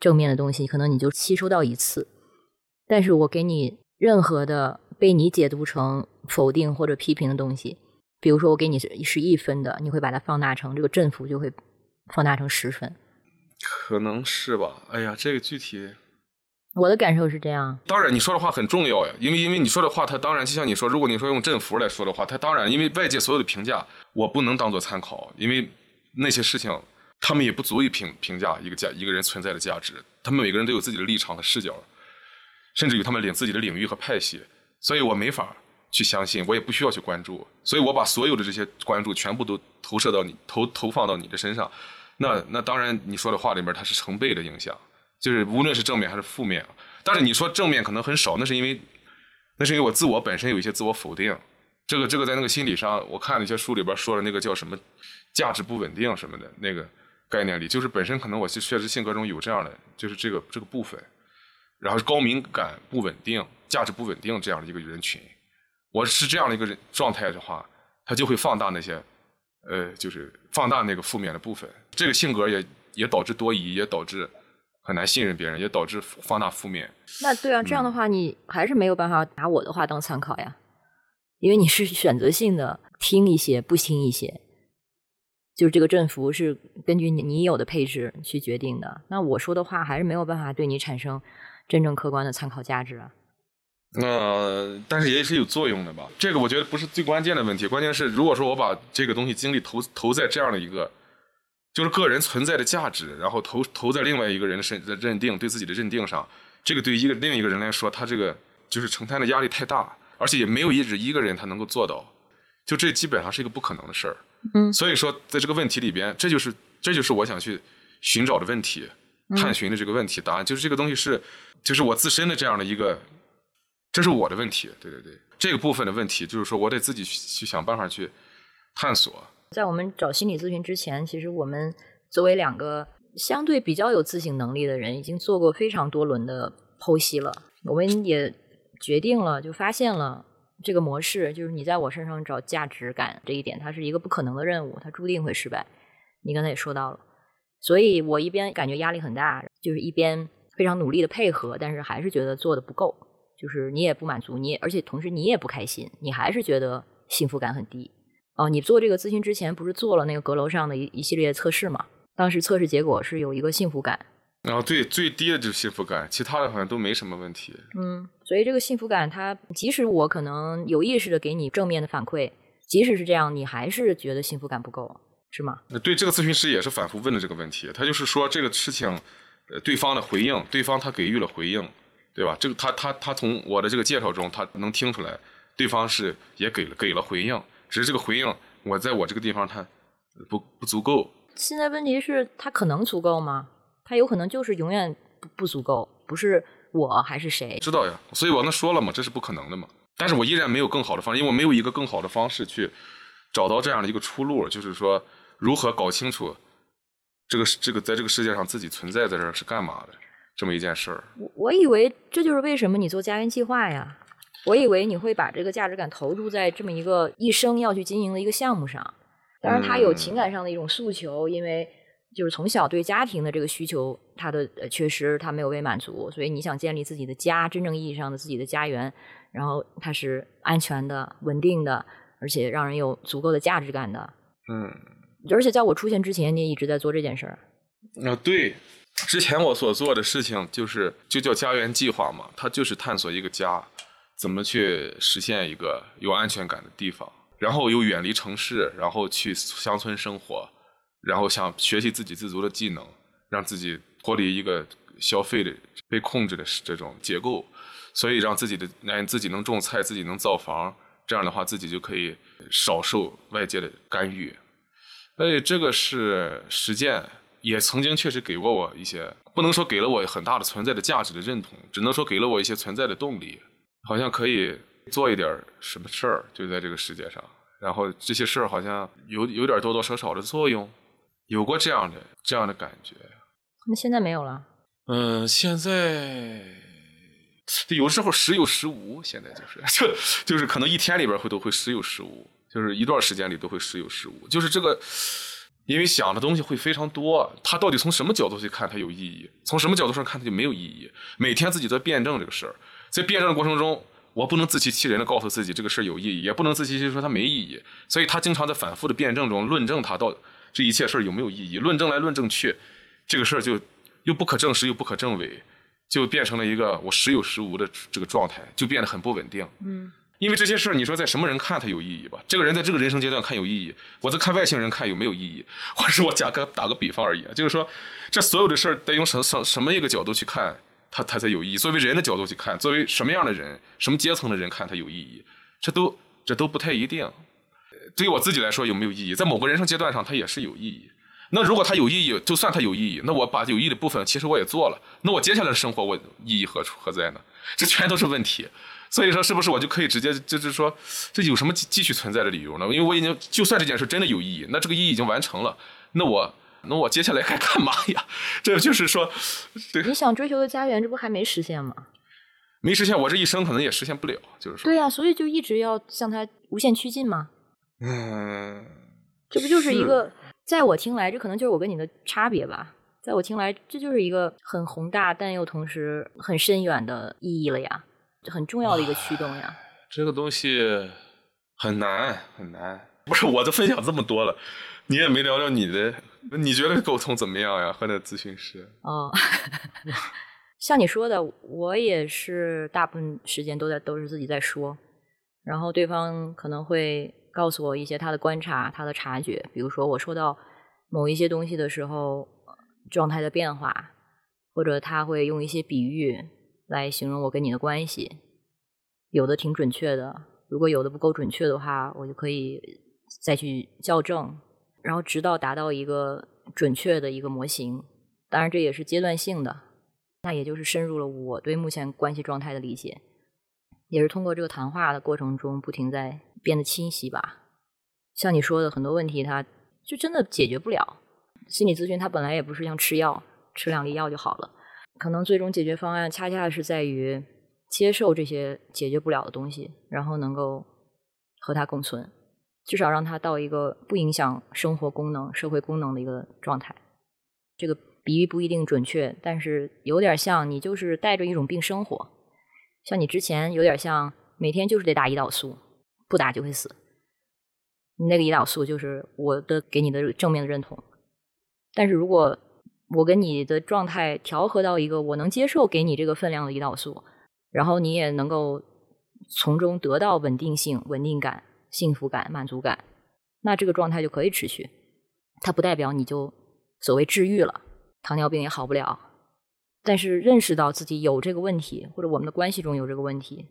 [0.00, 2.06] 正面的东西，可能你就吸收到一次。
[2.86, 7.76] 但是我给你任何的被你解读成否定或者批评的东西，
[8.20, 11.52] 比如说我给你是一分的，你会把它放大成这个振幅就会
[12.14, 12.94] 放大成十分。
[13.60, 14.82] 可能是吧。
[14.90, 15.90] 哎呀，这个具体，
[16.74, 17.78] 我的感受是这样。
[17.86, 25.68] 当然你说的话很重要呀，因为因为你说的话，它当然就像你说，如果你说用振幅来说的话，它当然因为外界所有的评价，我不能当做参考，因为
[26.16, 26.70] 那些事情
[27.20, 29.94] 他们也不足以评评价一个价一个人存在的价值。
[30.22, 31.74] 他们每个人都有自己的立场和视角，
[32.74, 34.40] 甚至于他们领自己的领域和派系，
[34.80, 35.56] 所以我没法
[35.90, 41.68] 去相信，我也不需要去关注，所以我把所有的这些关注全部都投射到你投投放到你的身上。
[42.20, 44.76] 那那当然，你说的话里面它是成倍的影响，
[45.20, 46.66] 就是无论是正面还是负面。
[47.04, 48.80] 但是你说正面可能很少，那是因为
[49.56, 51.36] 那是因为我自我本身有一些自我否定。
[51.86, 54.76] 这个这个在那个心理上，我看了一些书里边说的那个叫什么
[55.32, 56.86] 价值不稳定什么的那个
[57.30, 61.02] 概念里，就是本身可能我确实性格中有这样的，就是这个这个部分，
[61.78, 65.22] 然后高敏感不稳定、价值不稳定这样的一个人群，
[65.92, 67.64] 我是这样的一个人状态的话，
[68.04, 69.02] 他就会放大那些。
[69.70, 74.28] 呃，就是放大那个负面的部分，这个性格也也导致多疑，也导致
[74.82, 76.90] 很难信任别人，也导致放大负面。
[77.22, 80.56] 那对啊，这样的话，你还是没有办法拿我的话当参考呀，
[81.40, 84.40] 因为你是选择性的听一些，不听一些，
[85.54, 89.02] 就是这个振幅是根据你你有的配置去决定的。
[89.08, 91.20] 那我说的话还是没有办法对你产生
[91.68, 93.12] 真正客观的参考价值啊。
[93.94, 96.06] 呃，但是也是有作用的吧？
[96.18, 100.90] 这个我觉得不是最关键的问题，关键是如果说我把这个东西精力投投在这样的一个，
[101.72, 106.28] 就是个人存在的价值，然后投投在另外一个人的身认定对自己的认定上，
[106.62, 108.36] 这个对一个另一个人来说，他这个
[108.68, 112.04] 就是承担的压力太大，而且也没有一直一个人他能够做到，
[112.66, 114.16] 就这基本上是一个不可能的事儿。
[114.52, 117.58] 嗯，所以说在这个问题里边，这就是这就是我想去
[118.02, 118.86] 寻找的问题，
[119.34, 121.18] 探寻的这个问题答案，就是这个东西是
[121.62, 123.00] 就是我自身的这样的一个。
[123.98, 128.08] 这是我的问题，对对对，这个部分的问题就是说我得自己去想办法去
[128.76, 129.12] 探索。
[129.50, 131.74] 在我们找心理咨询之前，其实我们
[132.08, 137.32] 作为两个相对比较有自省能力的人，已经做过非常多轮的剖析了。
[137.64, 138.32] 我们也
[138.80, 140.24] 决定了，就发现了
[140.62, 145.66] 这个模式，就是你在我身上找价值感这一点，它是一个不可能的任务，它注定会失败。
[146.22, 147.00] 你刚才也说到了，
[147.58, 152.94] 所以我一边感觉压力很大，就是一边非常努力的配合，但是还是觉得做的不够。
[153.38, 157.90] 就是你也不满足，你也而且同时你也不开心，你还是觉得幸福感很低。
[158.36, 161.86] 哦，你做这个咨询之前不是做了那个阁楼上的一一系列测试吗？
[162.16, 163.98] 当时测试结果是有一个幸福感。
[164.42, 167.52] 啊，对，最低的就是幸福感，其他的好像都没什么问题。
[167.80, 172.30] 嗯，所以这个幸福感，它即使我可能有意识的给你正面的反馈，
[172.68, 175.00] 即使是这样，你还是觉得幸福感不够，
[175.32, 175.60] 是吗？
[175.82, 178.88] 对，这个咨询师也是反复问的这个问题，他就是说这个事情，
[179.52, 181.68] 呃，对方的回应，对方他给予了回应。
[182.18, 182.36] 对吧？
[182.40, 185.16] 这个他他他从我的这个介绍中，他能听出来，
[185.56, 189.64] 对方是也给了给了回应，只是这个回应我在我这个地方他
[190.28, 191.08] 不不足够。
[191.36, 193.46] 现在问题是，他可能足够吗？
[193.84, 197.56] 他有可能就是永远不不足够，不是我还是谁？
[197.60, 199.68] 知道呀，所以我那说了嘛，这是不可能的嘛。
[199.96, 202.68] 但是我依然没有更好的方式，因为我没有一个更好的方式去
[203.32, 205.00] 找到这样的一个出路，就是说
[205.38, 206.36] 如何搞清楚
[207.28, 209.92] 这个这个在这个世界上自己存在在这儿是干嘛的。
[210.38, 213.98] 这么一件事儿，我我以为这就是为什么你做家园计划呀？
[214.46, 218.94] 我以为你会把这个价值感投注在这么一个一生要去经营的一个项目上。
[219.42, 221.68] 当然，他有情感上的一种诉求，因为
[222.14, 228.92] 就是从小对家庭的这个需求，他的缺失，他没有被满足，所以你想建立自己的家，真正意义上的自己的家园，
[229.32, 231.84] 然后它是安全的、稳定的，
[232.20, 234.12] 而且让人有足够的价值感的。
[234.52, 234.72] 嗯，
[235.30, 237.38] 而且在我出现之前，你也一直在做这件事儿。
[238.06, 238.54] 啊，对。
[239.06, 243.62] 之前我所做的事情就是就叫家园计划嘛，它就是探索一个家，
[244.18, 250.48] 怎么去实现一个有安全感的地方，然后又远离城市，然后去乡村生活，
[251.02, 252.86] 然后想学习自给自足的技能，
[253.30, 254.66] 让自己脱离一个
[254.98, 255.54] 消费的
[255.88, 257.46] 被控制的这种结构，
[257.94, 260.74] 所以让自己的让自己能种菜，自己能造房，
[261.06, 262.16] 这样的话自己就可以
[262.50, 264.36] 少受外界的干预，
[265.16, 267.04] 所以这个是实践。
[267.48, 273.40] 也曾经确实给过我一些，不能说给了我很大的存在的价值的认同，只能说给了我一些存在的动力，
[273.88, 274.54] 好像可以
[274.92, 275.26] 做一点
[275.58, 277.24] 什么事儿，就在这个世界上。
[277.58, 280.70] 然后这些事儿好像有有点多多少少的作用，
[281.28, 282.94] 有过这样的这样的感觉。
[283.66, 284.44] 那现在没有了？
[284.92, 286.44] 嗯，现在
[287.68, 289.62] 有时候时有时无，现在就是
[290.26, 294.78] 就就是可能一天里边会都会时有时无，就是一段时间里都会时有时无，就是这个。
[295.68, 297.30] 因为想的东西会非常多。
[297.44, 299.28] 他到底从什么角度去看它有意义？
[299.44, 300.90] 从什么角度上看它就没有意义？
[301.18, 302.56] 每天自己在辩证这个事儿，
[302.88, 307.62] 在辩证的过程中，我不能自欺欺人的告诉自己这个事儿有意义，也不能自欺欺人说它没意义。
[307.86, 310.16] 所以他经常在反复的辩证中论证它到
[310.54, 312.56] 这一切事儿有没有意义，论证来论证去，
[313.06, 313.60] 这个事儿就
[314.04, 315.42] 又不可证实又不可证伪，
[315.86, 319.46] 就变成了一个我时有时无的这个状态，就变得很不稳定。
[319.62, 319.92] 嗯。
[320.18, 322.18] 因为这些事儿，你说在什么人看它有意义吧？
[322.26, 325.44] 这个人在这个人生阶段看有意义，我在看外星人看有没有意义？
[325.76, 327.68] 或者是我假个打个比方而已，就是说，
[328.10, 330.56] 这所有的事儿得用什什什么一个角度去看，
[330.90, 331.56] 它它才有意义？
[331.56, 335.24] 作为人的角度去看，作为什么样的人、什么阶层的人看它有意义？
[335.60, 337.08] 这都这都不太一定。
[337.94, 339.14] 对于我自己来说，有没有意义？
[339.14, 340.90] 在某个人生阶段上，它也是有意义。
[341.30, 347.20] 那如果它有意义，就算它有意义，那我把有意义的部分其实我也做了，那我接下来的生活我意义何处何在呢？
[347.56, 348.48] 这全都是问题。
[348.90, 350.74] 所以说，是不是我就可以直接就是说，
[351.12, 352.64] 这有什么继续存在的理由呢？
[352.66, 355.56] 因为我已经就算这件事真的有意义，那这个意义已经完成了，
[355.92, 358.04] 那我那我接下来该干嘛呀？
[358.42, 359.10] 这就是说，
[359.84, 361.74] 你想追求的家园，这不还没实现吗？
[362.60, 364.18] 没实现，我这一生可能也实现不了。
[364.40, 367.28] 就是说，对呀，所以就一直要向它无限趋近吗。
[367.80, 368.66] 嗯，
[369.30, 370.10] 这不就是一个，
[370.44, 372.74] 在我听来，这可能就是我跟你的差别吧。
[373.00, 377.84] 在我听来，这就是一个很宏大但又同时很深远的意义了呀。
[378.24, 379.56] 很重要的一个驱动呀，
[379.90, 380.90] 这个东西
[381.56, 382.88] 很难很难。
[383.04, 384.36] 不是我都分享这么多了，
[384.88, 385.94] 你也没聊聊你的，
[386.38, 387.72] 你觉得沟通怎么样呀？
[387.72, 388.68] 和那咨询师？
[388.82, 389.10] 哦，
[390.60, 394.76] 像你说的，我也是大部分时间都在都是自己在说，
[395.42, 400.36] 然后对方可能会告诉我一些他的观察、他的察觉，比如说我说到
[400.90, 402.28] 某一些东西的时候，
[402.90, 403.92] 状态的变化，
[404.52, 406.28] 或者他会用一些比喻。
[406.68, 408.18] 来形容我跟你的关系，
[409.10, 412.60] 有的挺准确的，如果有的不够准确的话，我就可以
[413.24, 414.38] 再去校正，
[414.82, 417.82] 然后直到达到一个准确的一个模型。
[418.28, 419.62] 当然，这也是阶段性的，
[420.22, 423.00] 那也就是深入了我对目前关系状态的理解，
[423.88, 427.46] 也是通过这个谈话的过程中不停在变得清晰吧。
[428.14, 429.42] 像你说的很多问题，它
[429.86, 431.00] 就真的解决不了。
[431.48, 433.22] 心理咨询它本来也不是像吃药，
[433.54, 434.50] 吃两粒药就好了。
[434.98, 437.22] 可能最终解决方案恰恰是在于
[437.70, 440.66] 接受这些解决不了的东西，然后能够
[441.40, 442.10] 和它共存，
[442.64, 446.74] 至少让它到一个不影响生活功能、社会功能的一个状态。
[447.56, 452.08] 这个比喻不一定准确，但是有点像你就是带着一种病生活，
[452.84, 455.56] 像你之前有点像每天就是得打胰岛素，
[456.08, 456.74] 不打就会死。
[458.08, 460.82] 那个胰岛素就是我的给你的正面的认同，
[461.74, 462.38] 但是如果。
[462.96, 467.04] 我跟你的状态调和到一个我能接受给你这个分量的胰岛素，
[467.50, 468.62] 然后你也能够
[469.36, 472.82] 从中得到稳定性、稳定感、幸福感、满足感，
[473.42, 474.70] 那这个状态就可以持续。
[475.42, 476.32] 它不代表你就
[476.80, 477.60] 所谓治愈了，
[478.02, 478.98] 糖尿病也好不了。
[479.84, 483.46] 但是认识到自己有这个问题，或者我们的关系中有这个问题，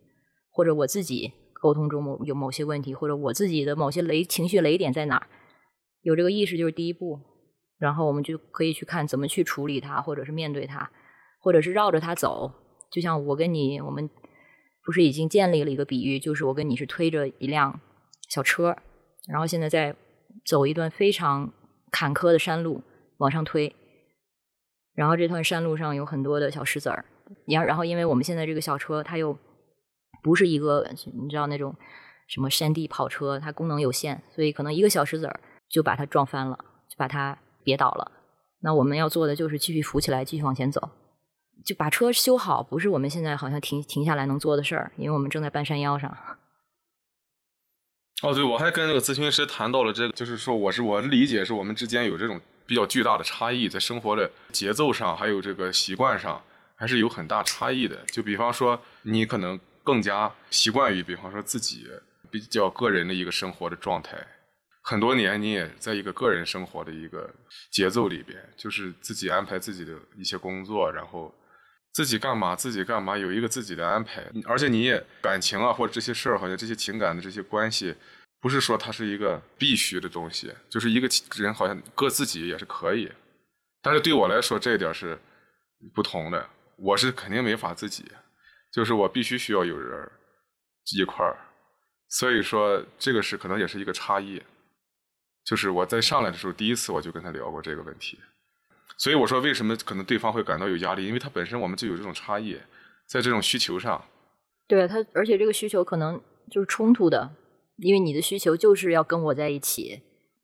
[0.52, 5.28] 或者我自己沟通中某有某些问题，或者我自己的某些雷情绪雷点在哪儿，
[6.02, 7.20] 有这个意识就是第一步。
[7.80, 10.90] 然后我们就可以去看怎么去处理它，或者是面对它，
[11.40, 12.52] 或者是绕着它走。
[12.92, 14.10] 就像我跟你，我们
[14.84, 17.80] 不是已经建立了一个比喻，就是我跟你是推着一辆
[18.30, 18.76] 小车，
[19.28, 19.96] 然后现在在
[20.46, 21.54] 走一段非常
[21.92, 22.82] 坎坷的山路
[23.18, 23.76] 往上推，
[24.96, 27.06] 然后这段山路上有很多的小石子儿，
[27.46, 29.38] 然然后因为我们现在这个小车它又
[30.24, 31.76] 不是一个你知道那种
[32.28, 36.58] 什么山地跑车，它功能有限，所以可能一个小石子儿就把它撞翻了，
[36.90, 37.38] 就把它。
[37.68, 38.14] 别倒了，
[38.62, 40.90] 那我们要做的就是继续扶起来，继续往前走，
[41.66, 46.18] 就把车修好，不是我们现在好像停停下来能做的事儿，因为我们正在半山腰上。
[48.24, 56.42] 哦，对，我还跟那个咨询师谈到了这个，就是说，我是我理解是我们之间有这种比较巨大的差异，在生活的节奏上，还有这个习惯上，
[56.76, 57.98] 还是有很大差异的。
[58.06, 61.86] 就比方说，你可能更加习惯于，比方说自己
[62.32, 64.26] 比较个人的一个生活的状态。
[64.90, 67.30] 很多年，你也在一个个人生活的一个
[67.72, 71.36] 节奏里边，就是自己安排自己的一些工作，然后
[71.92, 74.24] 自己干嘛自己干嘛，有一个自己的安排。
[74.46, 77.94] 而且你也感情啊，或者这些事儿，好像这些情感的这些关系，
[78.40, 83.12] 不是说它是一个必须的东西，就是一个人好像搁自己也是可以。
[83.82, 85.20] 但是对我来说，这一点是
[85.94, 86.50] 不同的。
[86.78, 88.06] 我是肯定没法自己，
[88.72, 90.10] 就是我必须需要有人
[90.98, 91.36] 一块儿。
[92.08, 94.42] 所以说，这个是可能也是一个差异。
[95.48, 98.20] 就是我在上来的时候，第一次我就跟他聊过这个问题，
[98.98, 102.58] 所以我说为什么可能对方会感到有压力，因为他本身我们就有这种差异，
[103.06, 104.04] 在这种需求上，
[104.68, 107.32] 对他，而且这个需求可能就是冲突的，
[107.78, 110.02] 因为你的需求就是要跟我在一起，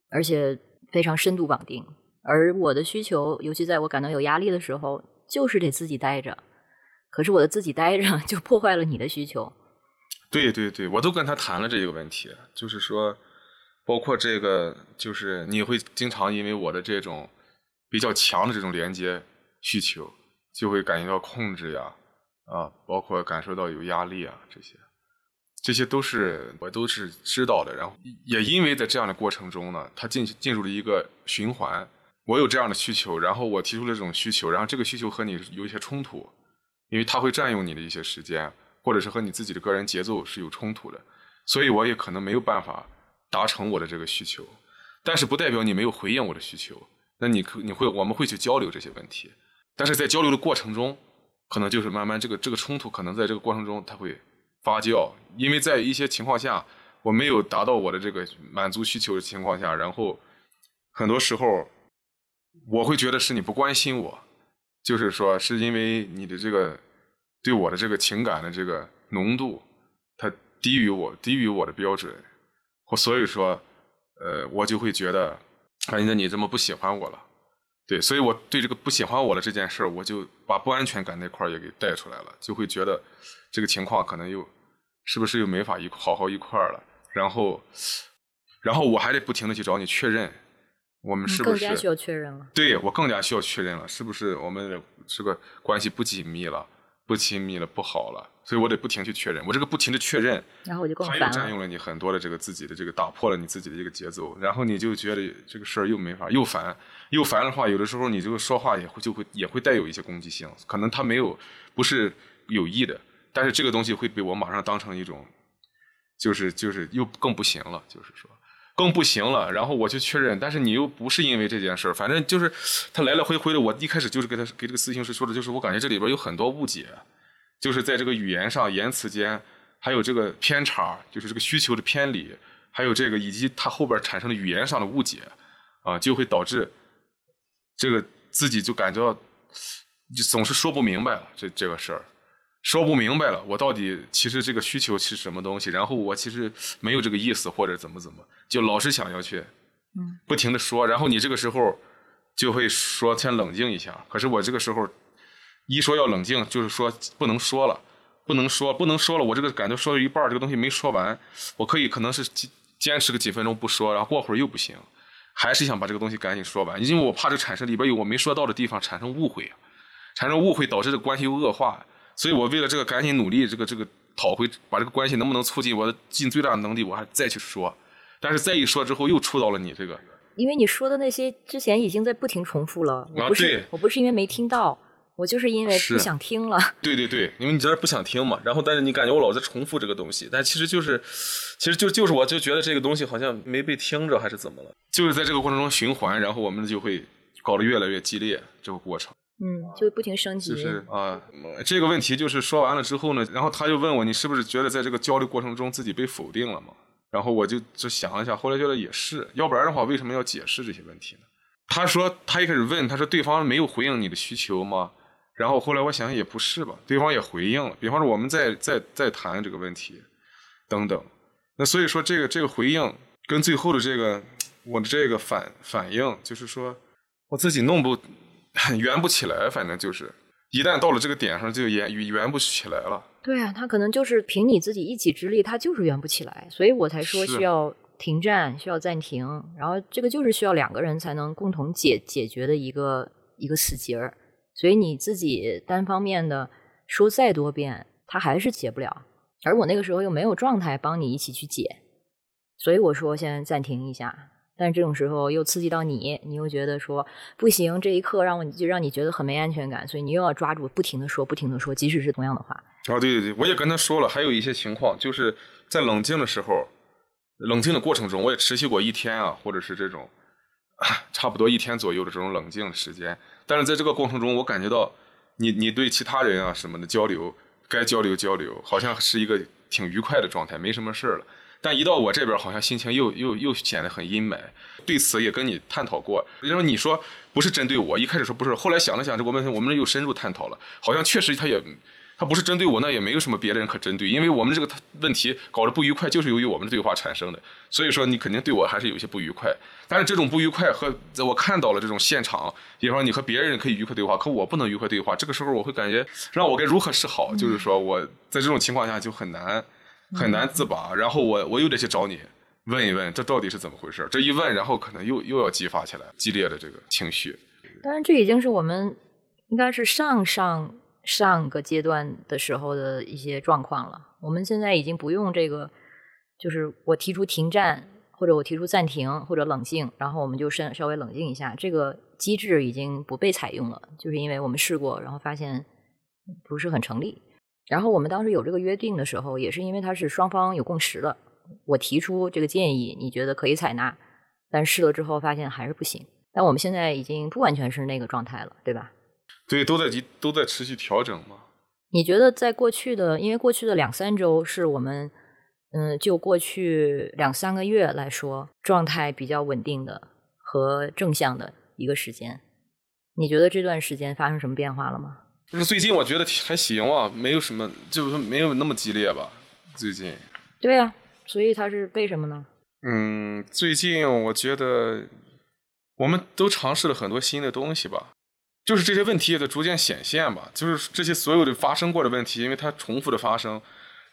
[0.09, 0.57] 而且
[0.93, 1.85] 非常深度绑定。
[2.21, 6.37] 而我的需求，尤其在我感到有压力的时候，就是得自己待着。
[7.09, 9.51] 可是我的自己待着，就破坏了你的需求。
[10.31, 13.17] 对对对，我都跟他谈了这个问题，就是说，
[13.85, 17.29] 包括这个，就是你会经常因为我的这种
[17.89, 19.21] 比较强的这种连接
[19.61, 20.11] 需求，
[20.53, 21.93] 就会感觉到控制呀，
[22.45, 24.75] 啊，包括感受到有压力啊，这些，
[25.61, 27.75] 这些都是我都是知道的。
[27.75, 31.87] 然后也因为在这样的过程中呢，他进进入了一个循环。
[32.25, 36.29] 我有这样的需求，然后我提出了这种需求，然后这个需求和你有一些冲突，
[36.89, 38.51] 因为它会占用你的一些时间。
[38.85, 40.99] 或者是和你自己的个人节奏是有冲突的，
[41.45, 42.85] 所以我也可能没有办法
[43.33, 44.45] 达成我的这个需求，
[45.03, 46.75] 但是不代表你没有回应我的需求。
[47.17, 49.31] 那你可你会我们会去交流这些问题，
[49.75, 50.95] 但是在交流的过程中，
[51.49, 54.21] 可能就是慢慢这个这个冲突可能在这个过程中它会
[54.61, 56.63] 发酵，因为在一些情况下
[57.01, 60.19] 我没有达到我的这个满足需求的情况下，然后
[60.91, 61.67] 很多时候
[62.69, 64.19] 我会觉得是你不关心我，
[64.83, 66.79] 就是说是因为你的这个。
[67.45, 69.61] 对我的这个情感的这个浓度，
[70.15, 72.15] 它低于我低于我的标准，
[72.85, 73.61] 或所以说，
[74.19, 75.37] 呃，我就会觉得，
[75.87, 77.19] 哎，那你这么不喜欢我了？
[77.85, 83.01] 对，所以我对这个不喜欢我的这件事儿，我就把不安全感那块儿也给带出来了，就会觉得
[83.51, 84.47] 这个情况可能又
[85.03, 86.83] 是不是又没法一好好一块儿了？
[87.11, 87.61] 然后，
[88.61, 90.31] 然后我还得不停的去找你确认，
[91.01, 92.47] 我们是不是更加需要确认了？
[92.53, 96.65] 对我更加需要确认了，是不是我们这个关系不紧密了？
[97.05, 99.45] 不亲密了，不好了，所以我得不停去确认。
[99.45, 101.29] 我这个不停的确认，然后我就更烦了。
[101.29, 106.75] 占用了你很多的这个自己的这个，打破了你自己的一个节奏，然后你就觉得这个事儿又没法，又烦，
[107.09, 110.49] 又烦的话，有的时候你这个说话也会就会也会带有一些攻击性。
[110.65, 111.37] 可能他没有
[111.75, 112.11] 不是
[112.47, 112.99] 有意的，
[113.33, 115.25] 但是这个东西会被我马上当成一种，
[116.17, 118.31] 就是就是又更不行了，就是说。
[118.75, 122.51] 更不行了，然后我去确认，但是你又不是因为这件事儿，反正就是
[122.91, 123.59] 他来来回回的。
[123.59, 126.87] 我一开始就是给他给这个咨询师说的，就是我感觉这里边有很多误解，
[127.59, 129.39] 就是在这个语言上、言辞间，
[129.79, 132.35] 还有这个偏差，就是这个需求的偏离，
[132.71, 135.19] 还有这个以及他后边产生的语言上的误解，
[135.83, 136.71] 啊，就会导致
[137.77, 139.13] 这个自己就感觉到
[140.15, 142.03] 就总是说不明白了这这个事儿。
[142.63, 145.69] 说不明白了，我到底其实这个需求是什么东西？
[145.69, 146.49] 然后我其实
[146.79, 149.43] 没有这个意思，或者怎么怎么，就老是想要去，
[149.97, 150.87] 嗯，不停的说。
[150.87, 151.77] 然后你这个时候
[152.37, 154.05] 就会说先冷静一下。
[154.07, 154.87] 可是我这个时候
[155.67, 157.77] 一说要冷静，就是说不能说了，
[158.25, 159.25] 不能说，不能说了。
[159.25, 161.19] 我这个感觉说了一半，这个东西没说完，
[161.57, 162.23] 我可以可能是
[162.79, 164.77] 坚持个几分钟不说，然后过会儿又不行，
[165.33, 169.51] 还是想把这个东西赶紧说完，因为我怕这产生里边有我没说到的地方产生误会，
[170.15, 171.85] 产生误会导致这关系又恶化。
[172.15, 177.75] 所以我为了这个赶紧努力，这个这个讨回把这个关系能不能促进，我尽最大的能力，我还再去说。
[178.19, 179.99] 但是再一说之后，又触到了你这个，
[180.35, 183.07] 因为你说的那些之前已经在不停重复了。
[183.15, 184.79] 我不是我不是因为没听到，
[185.15, 186.57] 我就是因为不想听了。
[186.81, 188.39] 对对对，因为你在这不想听嘛。
[188.45, 191.01] 然后但是你感觉我老在重复这个东西，但其实就是，
[191.59, 194.71] 其实就就是我就觉得这个东西好像没被听着，还是怎么了？
[194.91, 197.03] 就是在这个过程中循环，然后我们就会
[197.41, 199.13] 搞得越来越激烈，这个过程。
[199.39, 200.51] 嗯，就不停升级。
[200.51, 201.19] 就是啊，
[201.65, 206.67] 这个问题就是说完了之后呢，然后他就问我，你是不是觉得在这个交流过程中自己被否定了嘛？
[207.09, 211.21] 然后我就就想了一下，后来觉得也是，要不然的话为什么要解释这些问题呢？
[211.67, 214.91] 他说他一开始问，他说对方没有回应你的需求吗？
[215.35, 217.75] 然后后来我想也不是吧，对方也回应了。
[217.79, 220.01] 比方说我们在在在谈这个问题
[220.69, 221.03] 等等，
[221.57, 224.21] 那所以说这个这个回应跟最后的这个
[224.63, 226.77] 我的这个反反应，就是说
[227.29, 227.97] 我自己弄不。
[228.77, 230.13] 圆不起来，反正就是
[230.51, 233.03] 一旦到了这个点上，就圆圆不起来了。
[233.23, 239.25] 对啊，他可能就是凭你自己一己之力，他就是圆不起来，所以我才说需要停战，需要暂停。
[239.57, 244.17] 然后这个就是需要两个人才能共同解解决的一个一个死结儿。
[244.53, 246.49] 所以你自己单方面的
[246.85, 249.05] 说再多遍，他还是解不了。
[249.45, 251.77] 而我那个时候又没有状态帮你一起去解，
[252.57, 254.29] 所以我说先暂停一下。
[254.55, 257.05] 但是这种时候又刺激到你，你又觉得说
[257.37, 262.55] 不行，这一刻让我就让你觉得很没安全感，所以你又要抓住，不停的说，不停的说，即使是同样的话。
[262.85, 265.35] 啊，对对对，我也跟他说了，还有一些情况，就是
[265.67, 266.67] 在冷静的时候，
[267.37, 270.07] 冷静的过程中，我也持续过一天啊，或者是这种
[271.11, 273.17] 差不多一天左右的这种冷静的时间。
[273.47, 274.91] 但是在这个过程中，我感觉到
[275.37, 277.33] 你你对其他人啊什么的交流，
[277.67, 279.39] 该交流交流，好像是一个
[279.69, 281.25] 挺愉快的状态，没什么事儿了。
[281.63, 284.37] 但一到我这边，好像心情又又又显得很阴霾。
[284.85, 287.01] 对此也跟你探讨过，因为你说
[287.31, 291.63] 不是针对我，一开始说不是，后来想了想，这我们我们又深入探讨了，好像确实他也
[292.17, 297.39] 他不是针对我，那也没有什么别的人可针对，因为我们这个问题搞得不愉快，就是由于我们的对话产生的。
[297.69, 299.55] 所以说，你肯定对我还是有些不愉快。
[299.87, 300.93] 但是这种不愉快和
[301.25, 307.33] 我看到了这种现场，比方说你和别人可以愉快对话，可我不能愉快对话，这个时候我会感觉让我该如何是好？
[307.35, 309.63] 就是说我在这种情况下就很难
[310.13, 312.19] 很难自拔，然后我我又得去找你
[312.65, 314.07] 问一问，这到底是怎么回事？
[314.11, 317.37] 这一问，然后可能又又要激发起来激烈的这个情绪。
[317.81, 318.95] 当然，这已经是我们
[319.47, 320.75] 应该是上上。
[321.05, 325.69] 上个阶段的时候的一些状况了，我们现在已经不用这个，
[326.39, 335.65] 就是我提出停战，或者我提出暂停，或者冷静，然后我们就稍稍微冷静一下，这个机制已经不被采用了，就是因为我们试过，然后发现
[336.47, 337.21] 不是很成立。
[337.67, 341.15] 然后我们当时有这个约定的时候，也是因为它是双方有共识的，
[341.65, 343.97] 我提出这个建议，你觉得可以采纳，
[344.49, 346.05] 但试了之后发现还是不行。
[346.33, 348.91] 但我们现在已经不完全是那个状态了，对吧？
[349.47, 349.85] 对，都在
[350.19, 351.37] 都在持续调整嘛。
[351.91, 355.11] 你觉得在过去的，因为过去的两三周是我们，
[355.73, 360.07] 嗯，就过去两三个月来说，状态比较稳定的
[360.37, 362.41] 和正向的一个时间。
[363.15, 365.19] 你觉得这段时间发生什么变化了吗？
[365.51, 369.29] 就是最近我觉得还行啊，没有什么，就是没有那么激烈吧。
[369.75, 370.15] 最近。
[370.59, 370.93] 对呀，
[371.25, 372.45] 所以他是为什么呢？
[372.81, 375.03] 嗯，最近我觉得
[375.97, 378.09] 我们都尝试了很多新的东西吧。
[378.65, 383.61] 就是这些问题也在逐渐显现吧，就是这些所有的发生过的问题，因为它重复的发生，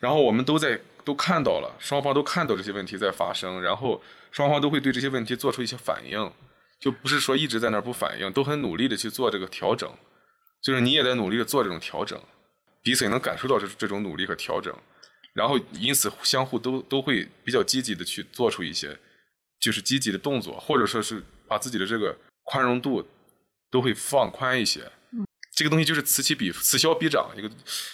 [0.01, 4.03] 然后我们都在都看到了，双方都看到这些问题在发生，然后
[4.33, 6.33] 双方都会对这些问题做出一些反应，
[6.81, 9.89] 就不是说一直在那儿不反应，都很努力的去做这个调整，
[10.63, 12.21] 就是你也在努力的做这种调整，
[12.83, 14.75] 彼此也能感受到这这种努力和调整，
[15.33, 18.99] 然后因此相互都都会比较积极的去做出一些，
[19.61, 23.07] 就是积极的动作，或者说是把自己的这个宽容度。
[23.73, 24.81] 都会放宽一些，
[25.55, 27.49] 这个东西就是此起彼此消彼长，一个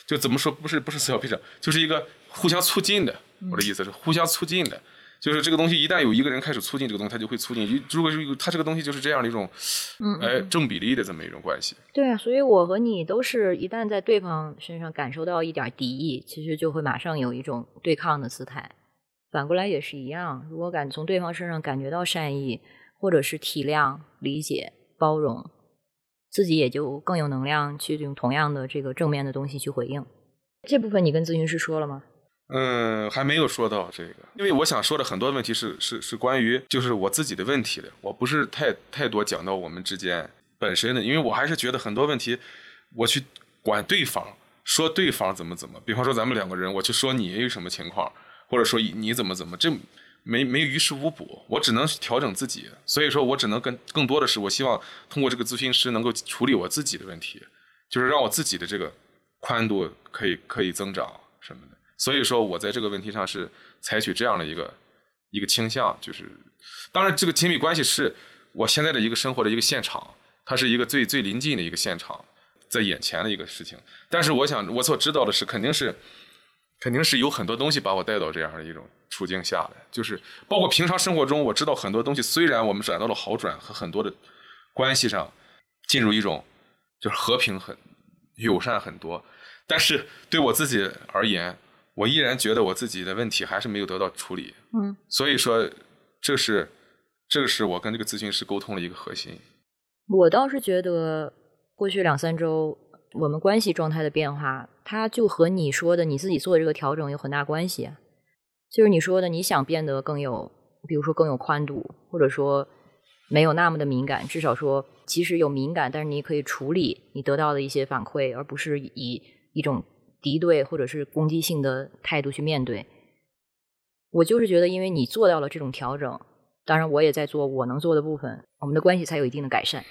[0.06, 3.14] 就怎么说不是不是此消彼长，就是一个互相促进的。
[3.52, 4.82] 我的意思是互相促进的，
[5.26, 7.82] 就是这个东西一旦有一个人开始促进这个东西，它就会促进。
[7.90, 9.50] 如果是它这个东西就是这样的一种，
[10.22, 11.74] 哎正比例的这么一种关系。
[11.92, 18.70] 对啊，所以我和你都是一旦在对方身上感受到一点敌意，其实就会马上有一种对抗的姿态。
[19.32, 22.60] 反过来也是一样，如果感从对方身上感觉到善意，
[23.00, 25.50] 或者是体谅、理解、包容。
[26.30, 30.06] 自己也就更有能量去用同样的这个正面的东西去回应。
[30.68, 32.04] 这部分你跟咨询师说了吗？
[32.48, 40.28] 嗯，还没有说到这个，因为我想说的很多问题是是是关于就是我自己的问题的，我不是太太多讲到我们之间
[40.58, 42.38] 本身的，因为我还是觉得很多问题
[42.94, 43.22] 我去
[43.62, 48.12] 管对方说对方怎么怎么，比方说咱们两个人，我去说你有什么情况，
[48.48, 49.72] 或者说你怎么怎么这。
[50.28, 57.40] 没没于事无补，我只能调整自己，所以说我只能跟更多的是，我希望通过这个咨询师能够处理我自己的问题，
[57.88, 58.92] 就是让我自己的这个
[59.38, 61.08] 宽度可以可以增长
[61.40, 61.76] 什么的。
[61.98, 64.74] 所以说我在这个问题上是采取这样的一个
[65.30, 66.24] 一个倾向，就是
[66.92, 68.14] 当然这个亲密关系是
[68.52, 72.24] 我现在的一个生活的一个现场，它是一个最最临近的一个现场，
[72.68, 73.78] 在眼前的一个事情。
[74.08, 75.94] 但是我想我所知道的是，肯定是。
[76.78, 84.12] 肯定是有很多东西把我带到这样的一种处境下来，就是包括平常生活中，我知道很多东西，虽然我们转到了好转和很多的
[84.74, 85.32] 关系上
[85.88, 86.44] 进入一种
[87.00, 87.74] 就是和平很
[88.34, 89.24] 友善很多，
[89.66, 91.56] 但是对我自己而言，
[91.96, 94.54] 我依然觉得我自己的问题还是没有得到处理。
[94.72, 95.68] 嗯，所以说
[96.22, 96.68] 这是
[97.28, 99.38] 这个是我跟这个咨询师沟通的一个核心。
[100.08, 101.32] 我倒是觉得
[101.74, 102.78] 过去两三周。
[103.12, 107.88] 我们关系状态的变化，它就和你说的你自己做的这个调整有很大关系。
[108.70, 110.52] 就是你说的，你想变得更有，
[110.86, 112.68] 比如说更有宽度，或者说
[113.30, 119.22] 没有那么的敏感，至少说即使有敏感，但是你可以处理你得到的一些反馈，而不是以
[119.54, 119.82] 一种
[120.26, 122.86] 敌对或者是攻击性的态度去面对。
[124.10, 126.20] 我就是觉得，因为你做到了这种调整，
[126.64, 129.84] 当然我也在做我能做的部分，我们的关系才有一定的改善。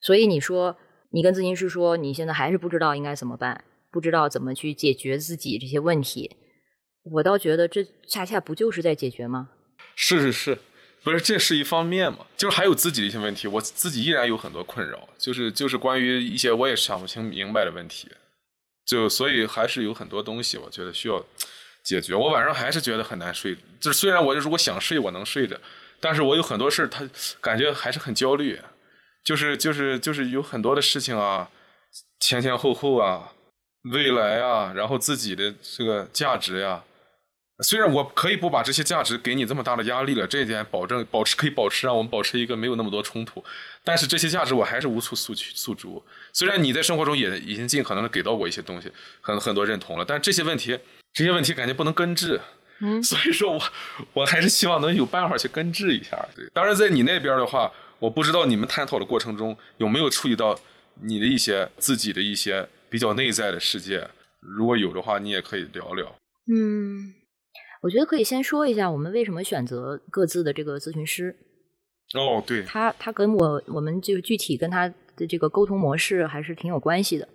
[0.00, 0.76] 所以你说。
[1.14, 6.38] 你跟咨询师说，你现在还是不知道应该怎么办，不知道怎么去解决自己这些问题。
[7.04, 9.50] 我倒觉得这恰恰不就是在解决吗？
[9.94, 10.58] 是是是，
[11.04, 12.20] 不是这是一方面嘛？
[12.34, 18.08] 就是还有自己的一些问题，我自己依然有很多困扰，就是就是关于一些我也想不清明白的问题，
[18.92, 21.24] 就所以还是有很多东西，我觉得需要
[21.82, 22.14] 解决。
[22.14, 25.56] 我晚上还是觉得很难睡，就是虽然我如果想睡，我能睡着，
[25.98, 27.08] 但是我有很多事儿，他
[27.40, 28.60] 感觉还是很焦虑。
[29.24, 31.48] 就是就是就是有很多的事情啊，
[32.20, 33.32] 前前后后啊，
[33.92, 36.82] 未来啊，然后自己的这个价值呀，
[37.60, 43.44] 虽然我可以不把这些价值给你这么大的压力了，这一点保证保持可以保持让我们保持一个没有那么多冲突，
[43.84, 46.02] 但是这些价值我还是无处诉去诉诸。
[46.32, 48.90] 虽然你在生活中也已经尽可能的给到我一些东西，
[49.20, 50.76] 很很多认同了，但这些问题
[51.12, 52.40] 这些问题感觉不能根治，
[52.80, 53.62] 嗯，所以说我
[54.14, 56.26] 我还是希望能有办法去根治一下。
[56.34, 60.58] 对，当然在你那边的话，我不知道你们探讨的过程中有没有触及到
[61.02, 64.08] 你的一些自己的一些比较内在的世界，
[64.40, 66.16] 如果有的话，你也可以聊聊。
[66.52, 67.14] 嗯。
[67.82, 71.36] 我觉得可以先说一下我们为什么选择各自的这个咨询师。
[72.14, 77.28] 哦，对，他他跟我我们就具体跟他的这个沟通模式还是挺有关系的。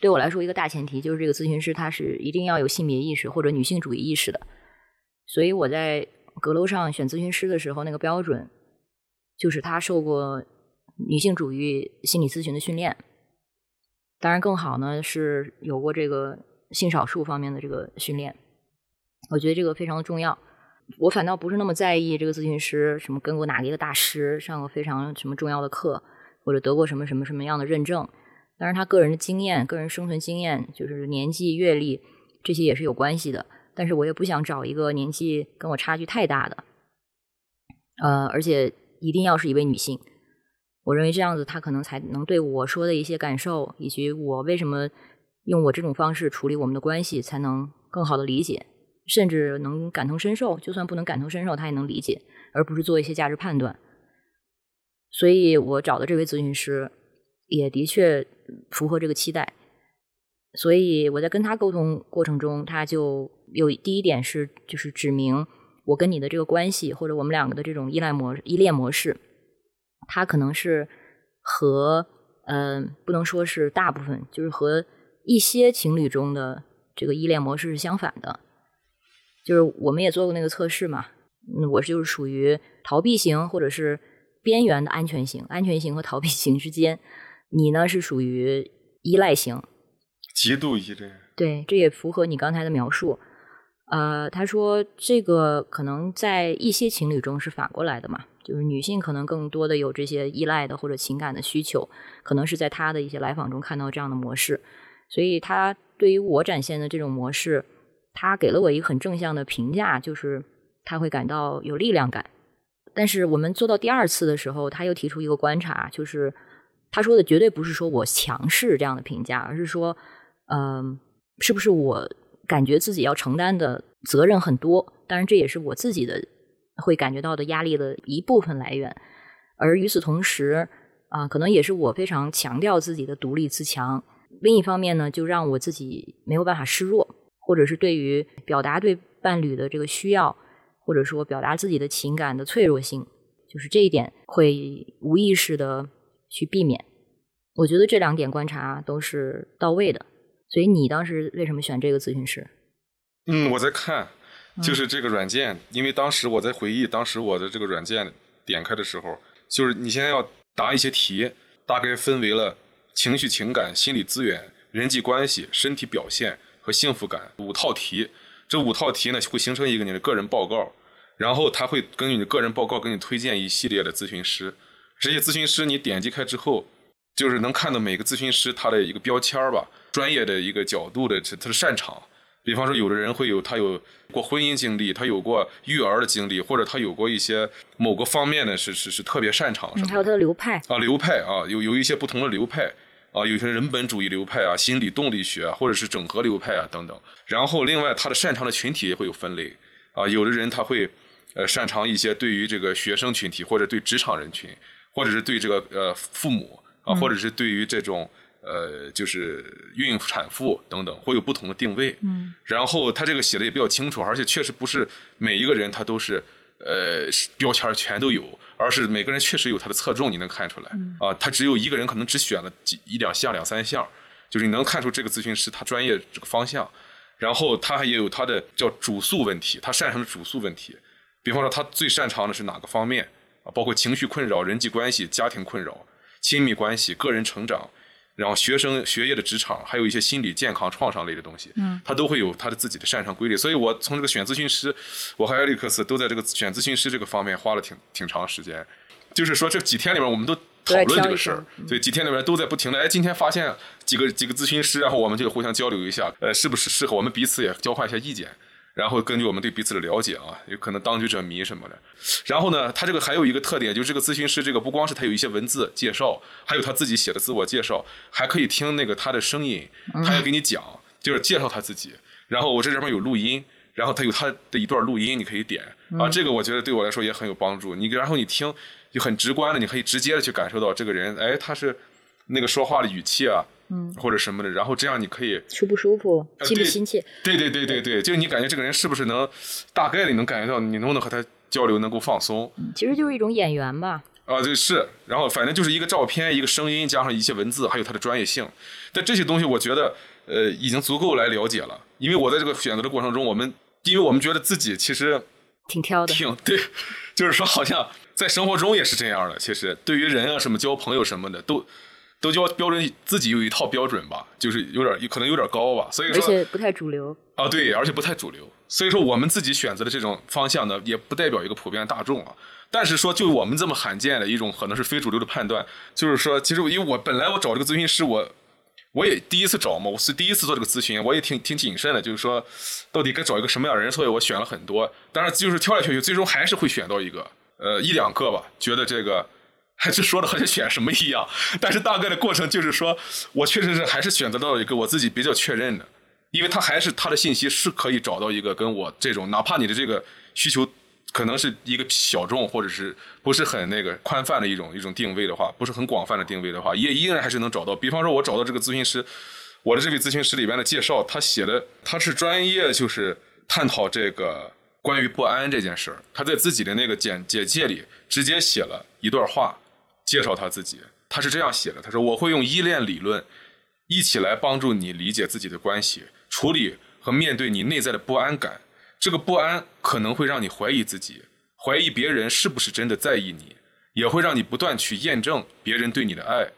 [0.00, 4.40] 对我来说，一个大前提就是这个咨询师他是一定要有性别意识或者女性主义意识的。
[5.26, 6.06] 所以我在
[6.40, 8.48] 阁楼上选咨询师的时候，那个标准
[9.36, 10.42] 就是他受过
[11.08, 12.96] 女性主义心理咨询的训练。
[14.18, 16.38] 当然，更好呢是有过这个
[16.70, 18.34] 性少数方面的这个训练。
[19.30, 20.38] 我觉得这个非常的重要，
[20.98, 26.02] 我反倒不是那么在意这个咨询师什么跟过哪一个大师，上过非常什么重要的课，
[26.44, 28.08] 或者得过什么什么什么样的认证。
[28.58, 32.00] 当然，他个人的经验、个人生存经验，就是年纪、阅历
[32.42, 33.46] 这些也是有关系的。
[33.74, 36.64] 但是我也不想找一个年纪跟我差距太大的，
[38.02, 40.00] 呃，而且一定要是一位女性。
[40.82, 44.88] 我认为这样子，他可能才能对我说的一些感受，以及我为什么
[45.44, 48.66] 用我这种方式处理我们的关系，才能更好的理解。
[49.08, 53.78] 甚至能感同身受，就算不能感同身受，他也能理解，而不是做一些价值判断。
[55.10, 56.90] 所以我找的这位咨询师
[57.46, 58.26] 也的确
[58.70, 59.54] 符合这个期待。
[60.54, 65.46] 所以我在跟他沟通过程中，他就有第一点是，就是指明
[65.84, 69.16] 我跟你的这个关系，或者我们两个的这种依赖模依恋模式，
[70.06, 70.88] 他可能是
[71.40, 72.06] 和
[72.46, 74.84] 嗯，不能说是大部分，就是和
[75.24, 76.64] 一些情侣中的
[76.96, 78.40] 这个依恋模式是相反的。
[79.44, 81.06] 就是我们也做过那个测试嘛，
[81.56, 83.98] 嗯，我就是属于逃避型或者是
[84.42, 86.98] 边缘的安全型，安全型和逃避型之间，
[87.50, 88.70] 你呢是属于
[89.02, 89.62] 依赖型，
[90.34, 91.10] 极度依赖。
[91.34, 93.18] 对，这也符合你刚才的描述。
[93.90, 101.88] 呃，他说这个可能在一些情侣中是反过来的嘛，就是女性可能更多的有这些依赖的或者情感的需求，
[102.22, 104.60] 可能是在他的一些来访中看到这样的模式，
[105.08, 107.64] 所以他对于我展现的这种模式。
[108.20, 110.42] 他给了我一个很正向的评价，就是
[110.84, 112.24] 他会感到有力量感。
[112.92, 116.34] 但是我们做到第二次的时候，他又提出一个观察，就是
[116.90, 119.96] 他说的绝对不是说我强势这样的评价，而是说，
[120.46, 120.98] 嗯，
[121.38, 122.10] 是不是我
[122.48, 124.92] 感觉自己要承担的责任很多？
[125.06, 126.20] 当然，这也是我自己的
[126.78, 128.96] 会感觉到的压力的一部分来源。
[129.58, 130.68] 而与此同时，
[131.10, 134.02] 啊，可能也是我非常强调自己的独立自强。
[134.40, 137.14] 另一方面呢，就让我自己没有办法示弱。
[137.48, 140.36] 或者是对于表达对伴侣的这个需要，
[140.84, 143.06] 或者说表达自己的情感的脆弱性，
[143.50, 145.88] 就是这一点会无意识的
[146.28, 146.84] 去避免。
[147.54, 150.04] 我觉得这两点观察都是到位的。
[150.50, 152.46] 所以你当时为什么选这个咨询师？
[153.28, 154.08] 嗯，我在看，
[154.62, 158.12] 就是这个软件，因为当时我在回忆，当时我的这个软件
[158.44, 159.18] 点开的时候，
[159.50, 161.30] 就是你现在要答一些题，
[161.64, 162.54] 大概分为了
[162.94, 166.38] 情绪、情感、心理资源、人际关系、身体表现。
[166.68, 168.10] 和幸福感五套题，
[168.46, 170.70] 这五套题呢会形成一个你的个人报告，
[171.16, 174.54] 然后他会根据你的个人报告给你推荐一系列的咨询师。
[175.00, 176.66] 这些咨询师你点击开之后，
[177.16, 182.02] 就是能看到每个咨询师他的一个标签吧，专业的一个角度的他的擅长。
[182.44, 183.80] 比方说，有的人会有他有
[184.12, 187.48] 过婚姻经历，他有过育儿的经历，或者他有过一些
[187.78, 189.72] 某个方面的是是是特别擅长。
[189.88, 192.70] 还有他的流派啊，流派啊，有有一些不同的流派。
[193.12, 197.00] 啊，有些人本主义流派啊，心理动力学啊或者是整合流派啊等等。
[197.26, 199.56] 然后另外他的擅长的群体也会有分类
[199.92, 200.88] 啊，有的人他会
[201.34, 204.50] 呃擅长一些对于这个学生群体或者对职场人群，
[204.92, 208.08] 或者是对这个呃父母啊，或者是对于这种
[208.42, 209.44] 呃就是
[209.74, 211.96] 孕产妇等等，会有不同的定位。
[212.02, 212.34] 嗯。
[212.44, 214.86] 然后他这个写的也比较清楚，而且确实不是
[215.16, 216.22] 每一个人他都是
[216.58, 218.38] 呃标签全都有。
[218.58, 221.14] 而是每个人确实有他的侧重，你能看出来啊。
[221.14, 223.86] 他只有一个人可能只选了几一两项、两三项，
[224.28, 226.68] 就是你能看出这个咨询师他专业这个方向。
[227.16, 230.76] 然后他还也有他的叫主诉问题，他擅长的主诉问题。
[231.22, 233.08] 比方说他最擅长的是哪个方面
[233.42, 233.50] 啊？
[233.52, 235.86] 包括情绪困扰、人际关系、家庭困扰、
[236.20, 237.68] 亲密关系、个人成长。
[238.18, 243.36] 然后学生学业的职场，还有一些心理健康创伤类的东西，嗯，他都会有他的自己的擅长规律。
[243.36, 244.74] 所以我从这个选咨询师，
[245.16, 248.66] 我和艾利克斯都在这个选咨询师这个方面花了挺挺长时间。
[249.14, 252.80] 就是说这几天里面，我们都讨论这个事儿，对，几天里面都在不停的。
[252.80, 253.54] 哎，今天发现
[253.84, 258.28] 几个几个咨询师，然后我们就互相交流一下，呃，是不是适合我们彼此也交换一下意见。
[258.78, 261.76] 然后根据我们对彼此的了解啊，有可能当局者迷什么的。
[262.26, 269.68] 然后呢，他这个还有一个特点，就是这个咨询师这个不光是他有一些文字介绍，还有他自己写的自我介绍，还可以听那个他的声音，
[270.04, 270.62] 他要给你讲，
[271.00, 271.92] 就是介绍他自己。
[272.28, 275.60] 然后我这里面有录音，然后他有他的一段录音，你可以点
[275.98, 277.74] 啊，这个我觉得对我来说也很有帮助。
[277.74, 278.54] 你然后你听
[278.92, 281.76] 就很直观的，你可以直接的去感受到这个人，哎，他是
[282.28, 283.44] 那个说话的语气啊。
[283.70, 287.04] 嗯，或者什么的，然后这样你可以舒不舒服，亲不亲切？
[287.22, 289.28] 对对对对对，就是你感觉这个人是不是能
[289.72, 292.50] 大概的能感觉到你能不能和他交流，能够放松？
[292.74, 294.02] 其实就是一种演员吧。
[294.24, 298.46] 啊，对是，然后反正就是一个照片，一个声音，加上一些文字，还有他的专业性。
[298.92, 299.94] 但这些东西我觉得，
[300.26, 301.80] 呃，已经足够来了解了。
[301.98, 303.52] 因为我在这个选择的过程中，我们
[303.84, 305.22] 因为我们觉得自己其实
[305.66, 306.58] 挺挑的，挺对，
[307.14, 309.38] 就是说好像在生活中也是这样的。
[309.38, 311.66] 其实对于人啊，什么交朋友什么的都。
[312.20, 322.32] 都叫标准，自己有一套标准吧，就是有点可能有点高吧，所以说而且不太主流啊，对，而且不太主流，所以说我们自己选择的这种方向呢，也不代表一个普遍大众啊。
[322.70, 325.64] 但是说就我们这么罕见的一种可能是非主流的判断，
[325.94, 328.28] 就是说，其实因为我本来我找这个咨询师，我
[328.92, 332.44] 我也第一次找嘛，我是第一次做这个咨询，我也挺挺谨慎的，就是说
[332.90, 337.26] 到底该找一个什么样的人，所以我选了很多，但是就是挑来挑去，最终还是会选到一个，
[337.58, 339.24] 呃，一两个吧，觉得这个。
[339.80, 341.26] 还是说的好像选什么一样，
[341.60, 342.98] 但是大概的过程就是说，
[343.32, 345.86] 我确实是还是选择到一个我自己比较确认的，
[346.32, 350.04] 因为他还是他的信息是可以找到一个跟我这种，哪怕你的这个
[350.34, 350.68] 需求
[351.12, 357.76] 可能是一个小众或者是不是很那个宽泛的一种一种定位的话，不是很广泛的定位的话，也依然还是能找到。
[357.76, 359.04] 比方说，我找到这个咨询师，
[359.62, 363.16] 我的这位咨询师里边的介绍，他写的他是专业就是
[363.46, 364.50] 探讨这个
[364.82, 369.56] 关于不安这件事儿，他在自己的那个简简介里直接写了一段话。
[370.08, 373.22] 介绍他自己，他是这样写的：“他说我会用依恋理论
[373.88, 378.62] 一起来帮助你理解自己的关系，处理和面对你内在的不安感。
[378.98, 381.24] 这个不安可能会让你怀疑自己，
[381.62, 383.56] 怀疑别人是不是真的在意你，
[383.92, 386.52] 也会让你不断去验证别人对你的爱。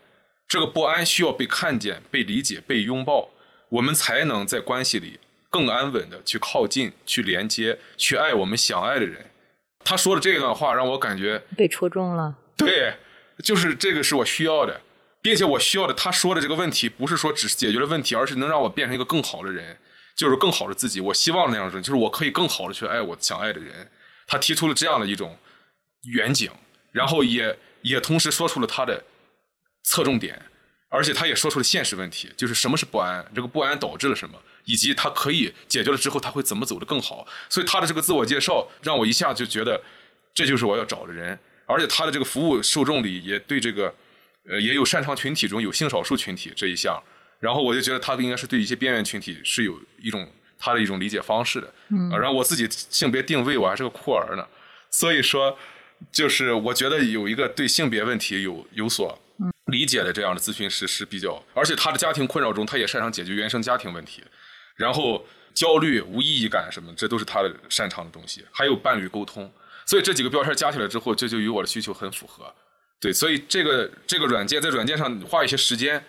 [0.46, 3.30] 这个不安需要被看见、被理解、被拥抱，
[3.70, 5.18] 我们才能在关系里
[5.51, 9.26] 更安稳的去靠近、去连接、去爱我们想爱的人。”
[9.84, 12.36] 他说的这段话让我感觉被戳中了。
[12.57, 12.94] 对。
[13.43, 14.80] 就是这个是我需要的，
[15.22, 19.78] 并且我需要的，他说的这个问题不是说只是解决了问题，而是能让我变成一个更好的人，
[20.16, 21.01] 就是更好的自己。
[21.01, 23.91] 我希望那样人，就是我可以更好的去爱我想爱的人。
[24.26, 25.36] 他提出了这样的一种
[26.05, 26.51] 远景，
[26.93, 29.03] 然后也也同时说出了他的
[29.82, 30.41] 侧重点，
[30.88, 37.26] 而且他也说出了现实问题，就是什么是不安，这个不安导致了什么，以及他可以解决了之后他会怎么走得更好。
[37.49, 39.82] 所以他的这个自我介绍让我一下就觉得
[40.32, 41.38] 这就是我要找的人。
[41.71, 43.95] 而且他的这个服务受众里也对这个，
[44.49, 47.01] 呃，也有擅长群体中有性少数群体这一项，
[47.39, 54.47] 然后我就觉得他应该是对一些边缘群体是有一种他的一种理解方式的，嗯，然后我自己性别定位我还是个酷儿呢，
[54.91, 55.57] 所以说
[56.11, 59.18] 就是我觉得有一个对性别问题有有所
[59.66, 64.23] 理解的这样的咨询师是比较，而且他的家庭困扰中他也擅长解决原生家庭问题，
[64.77, 69.51] 然后焦虑无意义感什么这都是他的擅长的东西，还有伴侣沟通。
[69.91, 72.55] 所以这几个标签加起来之后，这就与我的需求很符合。
[73.01, 76.01] 对，所以这个这个软件在软件上花一些时间，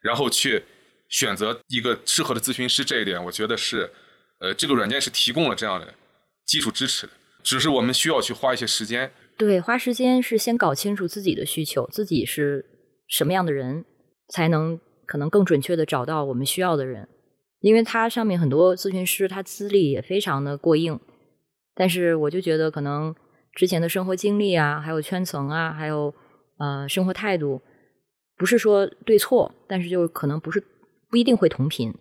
[0.00, 0.64] 然后去
[1.08, 3.88] 选择一个适合的咨询师，这一点我觉得是，
[4.40, 5.94] 呃，这个软件是提供了这样的
[6.46, 7.12] 技术支持的。
[7.44, 9.12] 只是我们需要去花一些时间。
[9.36, 12.66] 对，花时间是先搞清楚自己的需求，自己是
[13.06, 13.84] 什么样的人，
[14.30, 17.08] 才能可能更准确的找到我们需要的人。
[17.60, 20.98] 因为它上面很多咨询师，他资历也非常的过硬，
[21.76, 23.14] 但是我就觉得可能。
[23.54, 26.14] 之前的生活经历啊，还有圈层啊，还有
[26.58, 27.60] 呃生活态度，
[28.36, 30.62] 不是说对错，但是就可能不是
[31.10, 31.92] 不一定会同频，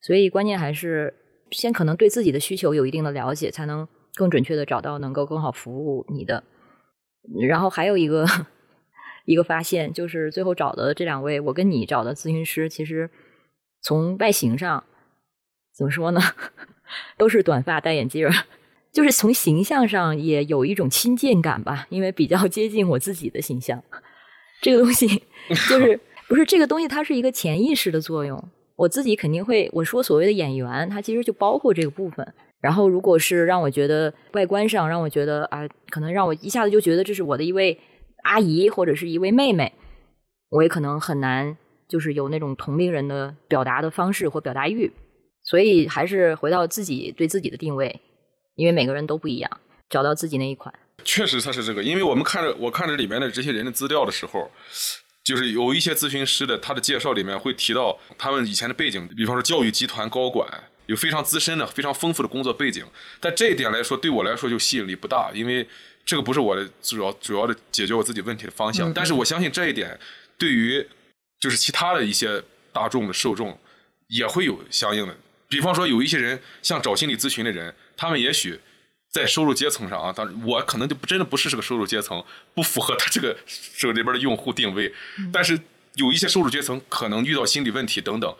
[0.00, 1.14] 所以关键还是
[1.50, 6.42] 先可能对自己的需求有一定的了解，才能更准确的找到能够更好服务你的。
[7.48, 8.26] 然后还有一个
[9.26, 13.10] 一个发现，就是最后找的这两位，我跟你找的咨询师，其实
[13.80, 14.82] 从外形上
[15.76, 16.20] 怎么说呢，
[17.16, 18.28] 都是短发戴眼镜。
[18.96, 23.78] 就是从形象上也有一种亲近感吧，因为比较接近我自己的形象。
[24.62, 25.06] 这个东西
[25.68, 28.42] 就是不是这个东西，它是一个潜意识的作用。
[28.74, 32.26] 我自己肯定会我说所谓的演员，它其实就包括这个部分。
[32.62, 37.78] 然后，如果是让我觉得外观上让我觉得啊，可能让我一下子就觉得这是我的一位
[38.22, 39.74] 阿姨或者是一位妹妹，
[40.48, 41.54] 我也可能很难
[41.86, 44.90] 就是有那种同龄人的表达的方式或表达欲。
[45.44, 48.00] 所以，还是回到自己对自己的定位。
[48.56, 50.74] 因为每个人都不一样，找到自己那一款。
[51.04, 51.82] 确实，他是这个。
[51.82, 54.50] 因为我们看着我看着里面的这些人的资料的时候，
[55.22, 60.48] 就是有一些咨询师的他的介绍里面会提到他们以前的背景，比方说教育集团高管，
[60.86, 62.84] 有非常资深的、非常丰富的工作背景。
[63.20, 65.68] 但这一点来说，对我来说就吸引力不大，因为
[66.04, 68.92] 这个不是我的主要主要的解决我自己问题的方向。
[68.92, 69.98] 但是我相信这一点
[70.38, 70.84] 对于
[71.38, 72.42] 就是其他的一些
[72.72, 73.56] 大众的受众
[74.08, 75.16] 也会有相应的。
[75.48, 78.60] 比方说，有一些人像找心理咨询的人，他们也许
[79.08, 82.22] 在收入阶层上啊，当然我可能就真的不是这个收入阶层，
[82.54, 84.92] 不符合他这个手里边的用户定位。
[85.32, 85.58] 但是
[85.94, 88.36] 有一些收入阶层可能遇到心理问题等等，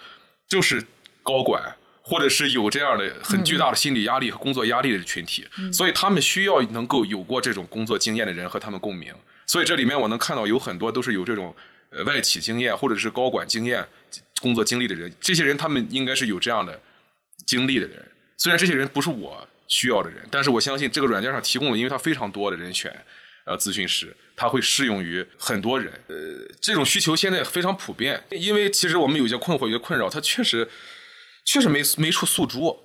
[0.46, 0.84] 就是
[1.22, 9.14] 高管或者是有这样的很巨大的心理压力和工作压力的群体，所以他们需要能够有过这种工作经验的人和他们共鸣。
[9.46, 11.56] 所以这里面我能看到有很多都是有这种
[11.90, 13.86] 呃外企经验或者是高管经验
[14.42, 16.78] 工作经历的人，这些人他们应该是有这样的。
[17.44, 18.04] 经历的人，
[18.36, 22.94] 虽然这些人不是我需要的人，但是我相信这个软件上提供了，因为它非常多的人选，
[23.44, 25.92] 呃，咨询师，它会适用于很多人。
[26.08, 26.16] 呃，
[26.60, 30.68] 这种需求现在非常普遍，因为其实我们有些困惑、有些困扰，它确实
[31.44, 32.78] 确实没没处诉诸，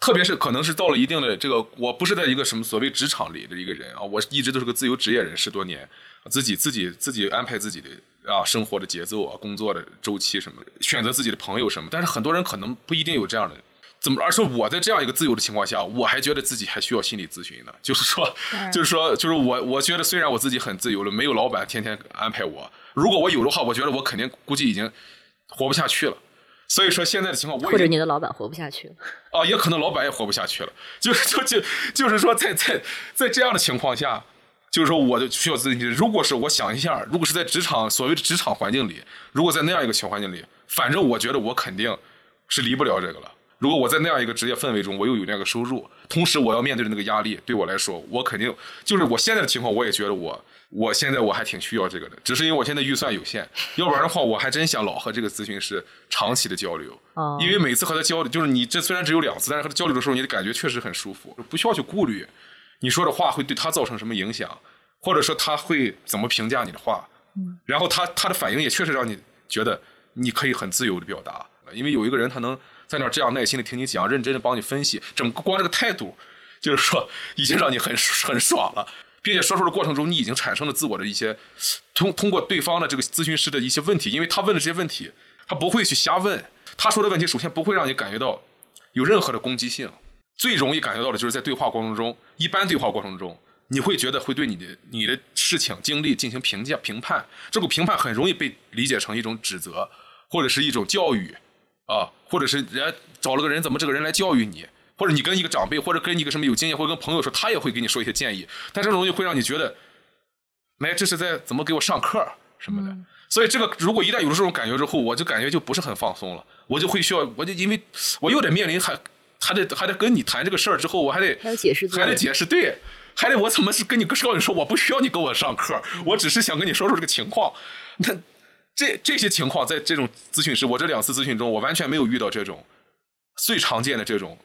[0.00, 5.88] 特别是可能是到了一定的这个，我不是在一个什么所谓职场里的一个人啊，我一直都是个自由职业人，十多年，
[6.28, 7.88] 自己自己自己安排自己的
[8.26, 13.56] 啊生活的节奏啊，工作的周期什么，选择自己的朋友什么，但是很多人可能不一定有这样的。
[14.00, 14.22] 怎么？
[14.22, 17.74] 而且我在这样一个自由的情况下，我还觉得自己还需要心理咨询呢。
[17.82, 18.36] 就是说，
[18.72, 24.90] 就是说，就是我，我觉得虽然我自己很自由了，没有老板天天安排我，如果我有的话，我觉得我肯定估计已经
[25.48, 26.16] 活不下去了。
[26.68, 28.94] 所以说现在的情况我，或者你的老板活不下去了
[29.30, 30.72] 啊， 也可能老板也活不下去了。
[31.00, 31.60] 就是就就
[31.94, 32.82] 就是说，在在
[33.14, 34.24] 在这样的情况下，
[34.70, 35.84] 就是说，我就需要自己。
[35.84, 41.96] 如果是我想一下，如果是在职场所谓的职场环境里，如果在那样一个小环境里，反正我觉得我肯定
[42.48, 43.32] 是离不了这个了。
[43.58, 48.54] 如果我在那样一个职业氛围中，我又有那个收入，同时我要面对的那个压力，对我来说，我肯定
[48.84, 57.00] 就是我现在的情况，我也觉得我我现在我还挺需要这个的，只是因为我现在预算有限，要不然的话，我还真想老和这个咨询师长期的交流，
[57.40, 62.26] 因为每次和他交流，就是你这虽然只有两次，但是和他交流的时候，你的感觉确实很舒服，不需要去顾虑。
[62.80, 64.50] 你说的话会对他造成什么影响，
[65.00, 67.08] 或者说他会怎么评价你的话，
[67.64, 69.80] 然后他他的反应也确实让你觉得
[70.12, 72.58] 你可以很自由的表达，因为有一个人他能。
[72.86, 76.16] 在那儿这样耐心的听你讲，认真的帮你分析，整个光这个态度，
[76.60, 78.86] 就是说已经让你很很爽了，
[79.22, 81.36] 并且说出的过程中，你已经产生了自我的一些
[81.94, 85.10] 通通过对方的这个咨询师的一些问题，因为他问的这些问题，
[85.46, 86.44] 他不会去瞎问，
[86.76, 88.40] 他说的问题首先不会让你感觉到
[88.92, 89.90] 有任何的攻击性，
[90.36, 93.36] 最容易感觉到的就是在对话过程中，一般对话过程中，
[93.68, 99.90] 你会觉得会对你的你的事情经历进行评价评判，这个评判很容易被理解成一种指责
[100.30, 101.34] 或者是一种教育。
[101.86, 104.66] 啊，或者是人家找了个人，怎么这个人来教育你？
[104.98, 108.48] 或者你跟一个长辈，或者跟一个什么有经验，或者跟朋友说，他也会给你说一些建议。
[108.72, 109.74] 但这种东西会让你觉得，
[110.78, 112.26] 哎，这是在怎么给我上课
[112.58, 112.96] 什么的。
[113.28, 116.42] 所以这个如果一旦有了这种感觉之后，我就感觉就不是很放松了。
[116.66, 117.78] 我就会需要，我就因为
[118.20, 118.98] 我又得面临还
[119.38, 122.78] 还得还得跟你谈这个事儿之后，我还得还得解释，还得解释，对，
[123.14, 127.52] 还得我怎么是跟你告诉你说，我不需要你给我上课，我只是想跟你说说这个情况。
[127.98, 128.16] 那。
[128.76, 132.62] 这这些情况，在这种咨询师，我这两次咨询中，我完全没有遇到这种
[133.38, 134.38] 最常见的这种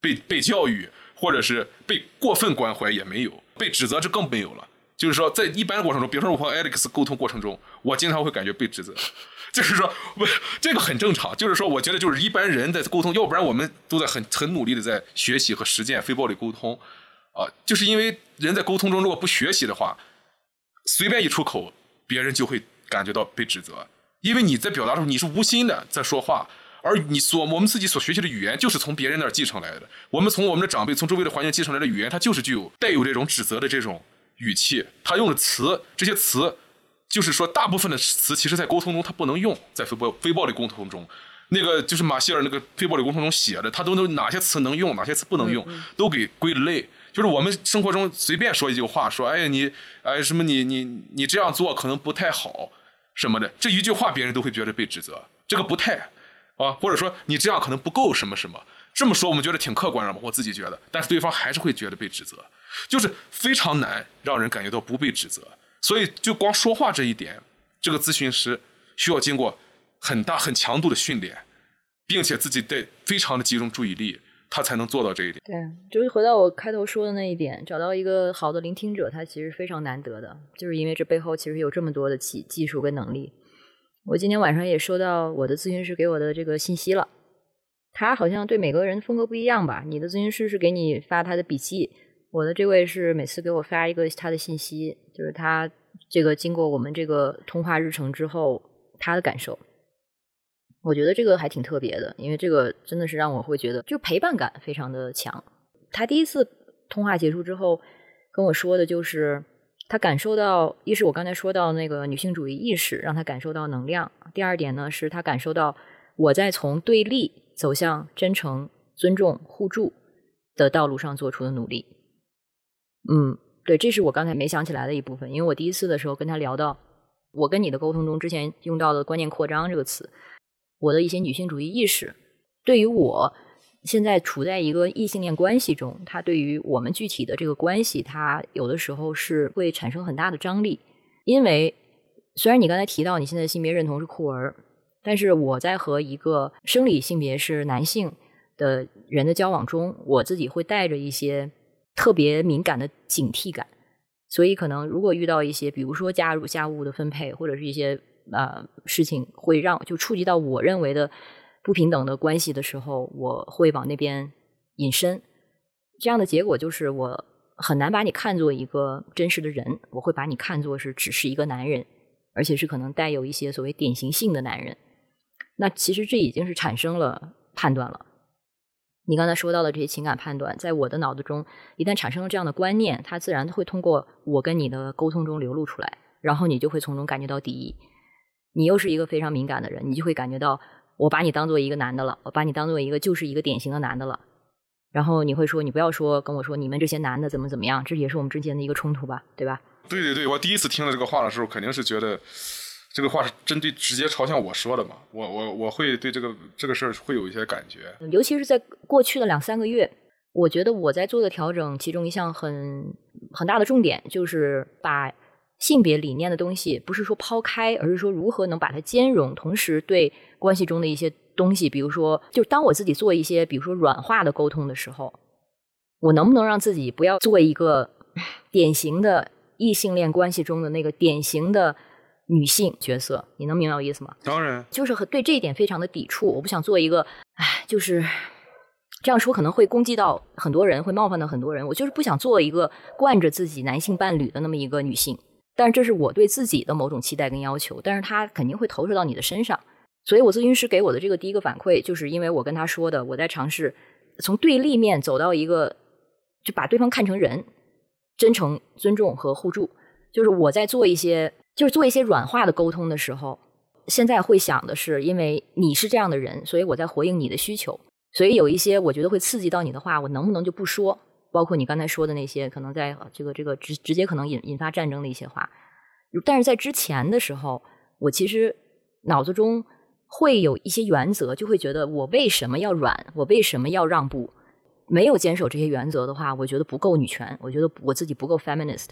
[0.00, 4.66] 被被教育，或者是被过分关怀也没有，被指责这更没有了。
[4.96, 8.94] 就是说，在一般的过程中，比如说我和 Alex 沟通过程中，我经常会感觉被指责，
[9.52, 10.26] 就是说，不，
[10.62, 11.36] 这个很正常。
[11.36, 16.72] 就是说，我觉得就是一般人在沟通，要不然我们都在很很努力的在学习和实践非暴力沟通
[17.32, 19.96] 啊，就是因为人在沟通中如果不学习的话，
[20.86, 21.70] 随便一出口，
[22.06, 22.62] 别人就会。
[22.88, 23.86] 感觉到被指责，
[24.20, 26.48] 因为你在表达的时候你是无心的在说话，
[26.82, 29.82] 而你所我们自己所学习的语言就是从别人那儿继承来的。
[30.10, 34.02] 我们从我们的长辈、从周围的环境继承来的语言，它就是具有带有这种指责的这种
[34.36, 34.86] 语气。
[35.04, 36.56] 他用的词，这些词
[37.08, 41.06] 就是说，大部分的词其实在沟通中他不能用，在非暴非暴力沟通中，
[41.48, 45.66] 那个就是马歇尔那个非暴力沟通中写的，他都能哪些词能用，哪些词不能用，
[45.96, 46.88] 都给归类。
[47.12, 49.70] 就是我们生活中随便说一句话，说哎呀你
[50.02, 52.70] 哎什么你你你这样做可能不太好。
[53.18, 55.96] 什么的这一句话，别人都会觉得被指责，这个不太
[56.56, 58.64] 啊，或者说你这样可能不够什么什么，
[58.94, 62.44] 这么说我们觉得挺客观的嘛，我自己觉得，但是对方还是会觉得被指责，
[62.86, 65.42] 就是非常难让人感觉到不被指责，
[65.80, 67.42] 所以就光说话这一点，
[67.80, 68.60] 这个咨询师
[68.96, 69.58] 需要经过
[69.98, 71.36] 很大很强度的训练，
[72.06, 74.20] 并且自己得非常的集中注意力。
[74.50, 75.38] 他才能做到这一点。
[75.44, 75.54] 对，
[75.90, 83.32] 就是回到我开头说的那一点，找到一个好的聆听者，他其实非常难得的，就是因为这背后其实有这么多的技技术跟能力。
[84.06, 87.08] 我今天晚上也收到我的咨询师给我的这个信息了，
[87.92, 89.84] 他好像对每个人风格不一样吧？
[89.86, 91.90] 你的咨询师是给你发他的笔记，
[92.30, 95.70] 我的这位是每次给我发一个他的信息，就是他
[96.08, 98.62] 这个经过我们这个通话日程之后
[98.98, 99.58] 他的感受。
[100.82, 105.42] 我觉得这个还挺特别的，因为这个真的是让我会觉得，就陪伴感非常的强。
[105.90, 106.48] 他第一次
[106.88, 107.80] 通话结束之后
[108.32, 109.44] 跟我说的就是，
[109.88, 115.76] 他感受到，一是我刚才说到那个女性主义意识让他感受到能量；第二点呢，是他感受到
[116.16, 119.92] 我在从对立走向真诚、尊重、互助
[120.54, 121.86] 的道路上做出的努力。
[123.10, 126.78] 嗯，对，这是我刚才没想起来的一部分，因为我第一次的时候跟他聊到，
[127.32, 130.08] 我跟你的沟通中之前用到的观念扩张这个词。
[130.80, 132.14] 我的一些女性主义意识，
[132.64, 133.34] 对于我
[133.82, 140.78] 现在处在一个异性恋关系中，它对于我们具体的这个关系，它有的时候是会产生很大的张力。
[141.24, 141.74] 因为
[142.36, 144.54] 虽然你刚才提到你现在性别认同是酷儿，
[145.02, 148.12] 但是我在和一个生理性别是男性
[148.56, 151.50] 的人的交往中，我自己会带着一些
[151.96, 153.66] 特别敏感的警惕感，
[154.28, 158.00] 所以可能如果遇到一些，比如说加入家务的分配，或者是一些。
[158.32, 161.10] 呃，事情会让就触及到我认为的
[161.62, 164.32] 不平等的关系的时候，我会往那边
[164.76, 165.20] 引申。
[166.00, 167.24] 这样的结果就是我
[167.56, 171.84] 很难把你看作一个真实的人，我会把你看作是只是一个男人，
[172.34, 174.76] 而且是可能带有一些所谓典型性的男人。
[175.56, 178.06] 那其实这已经是产生了判断了。
[179.06, 181.44] 你刚才说到的这些情感判断，在我的脑子中
[181.76, 187.74] 一旦产生了这样的观念，它自然会通过我跟你的沟通中流露出来，然后你就会从中感觉到敌意。
[188.54, 190.60] 你又是一个非常敏感的人，你就会感觉到
[190.96, 194.18] 我把你当做一个男的了，我把你当做一个就是一个典型的男的了。
[194.90, 199.60] 然后你会说，你不要说跟我说你们这些男的怎么怎么样，这也是我们之间的一个冲突吧，对吧？
[199.88, 202.18] 对对对，我第一次听到这个话的时候，肯定是觉得
[202.92, 204.96] 这个话是针对直接朝向我说的嘛。
[205.12, 209.90] 我我我会对这个这个事儿会有一些感觉，尤其是在过去的两三个月，
[210.32, 212.92] 我觉得我在做的调整，其中一项很
[213.32, 215.12] 很大的重点就是把。
[215.58, 225.12] 性别理念的东西不是说抛开，而是说如何能把它兼容，同时对关系中的一些东西，比如说，就当我自己做一些，比如说软化的沟通的时候，
[226.00, 227.90] 我能不能让自己不要做一个
[228.50, 231.74] 典型的异性恋关系中的那个典型的
[232.26, 233.24] 女性角色？
[233.38, 234.14] 你能明白我意思吗？
[234.22, 236.26] 当然，就是和对这一点非常的抵触。
[236.26, 237.04] 我不想做一个，
[237.34, 238.04] 哎，就是
[239.02, 241.66] 这样说可能会攻击到很多人，会冒犯到很多人。
[241.66, 245.18] 我就是不想做一个惯着自己男性伴侣的那么一个女性。
[245.58, 249.58] 但这是我对自己的某种期待跟要求，但是他肯定会投射到你的身上，
[250.04, 253.74] 所以我咨询师给我的这个第一个反馈，就是因为我跟他说的，我在尝试
[254.20, 255.74] 从对立面走到一个，
[256.44, 257.44] 就把对方看成人，
[258.16, 259.68] 真诚、尊重和互助，
[260.12, 263.36] 就是我在做一些，就是做一些软化的沟通的时候，
[263.88, 267.80] 现在会想的是，因为你是这样的人，所以我在回应你的需求，
[268.12, 270.96] 所以有一些我觉得会刺激到你的话，我能不能就不说？
[271.30, 275.50] 包括你刚才说的那些，可能在这个这个直直接可能引引发战争的一些话，
[276.24, 277.62] 但是在之前的时候，
[277.98, 278.56] 我其实
[279.02, 279.64] 脑子中
[280.06, 284.32] 会有一些原则，就会觉得我为什么要软，我为什么要让步？
[284.90, 288.86] 没有坚守这些原则的话，我觉得不够女权，我觉得我自己不够 feminist。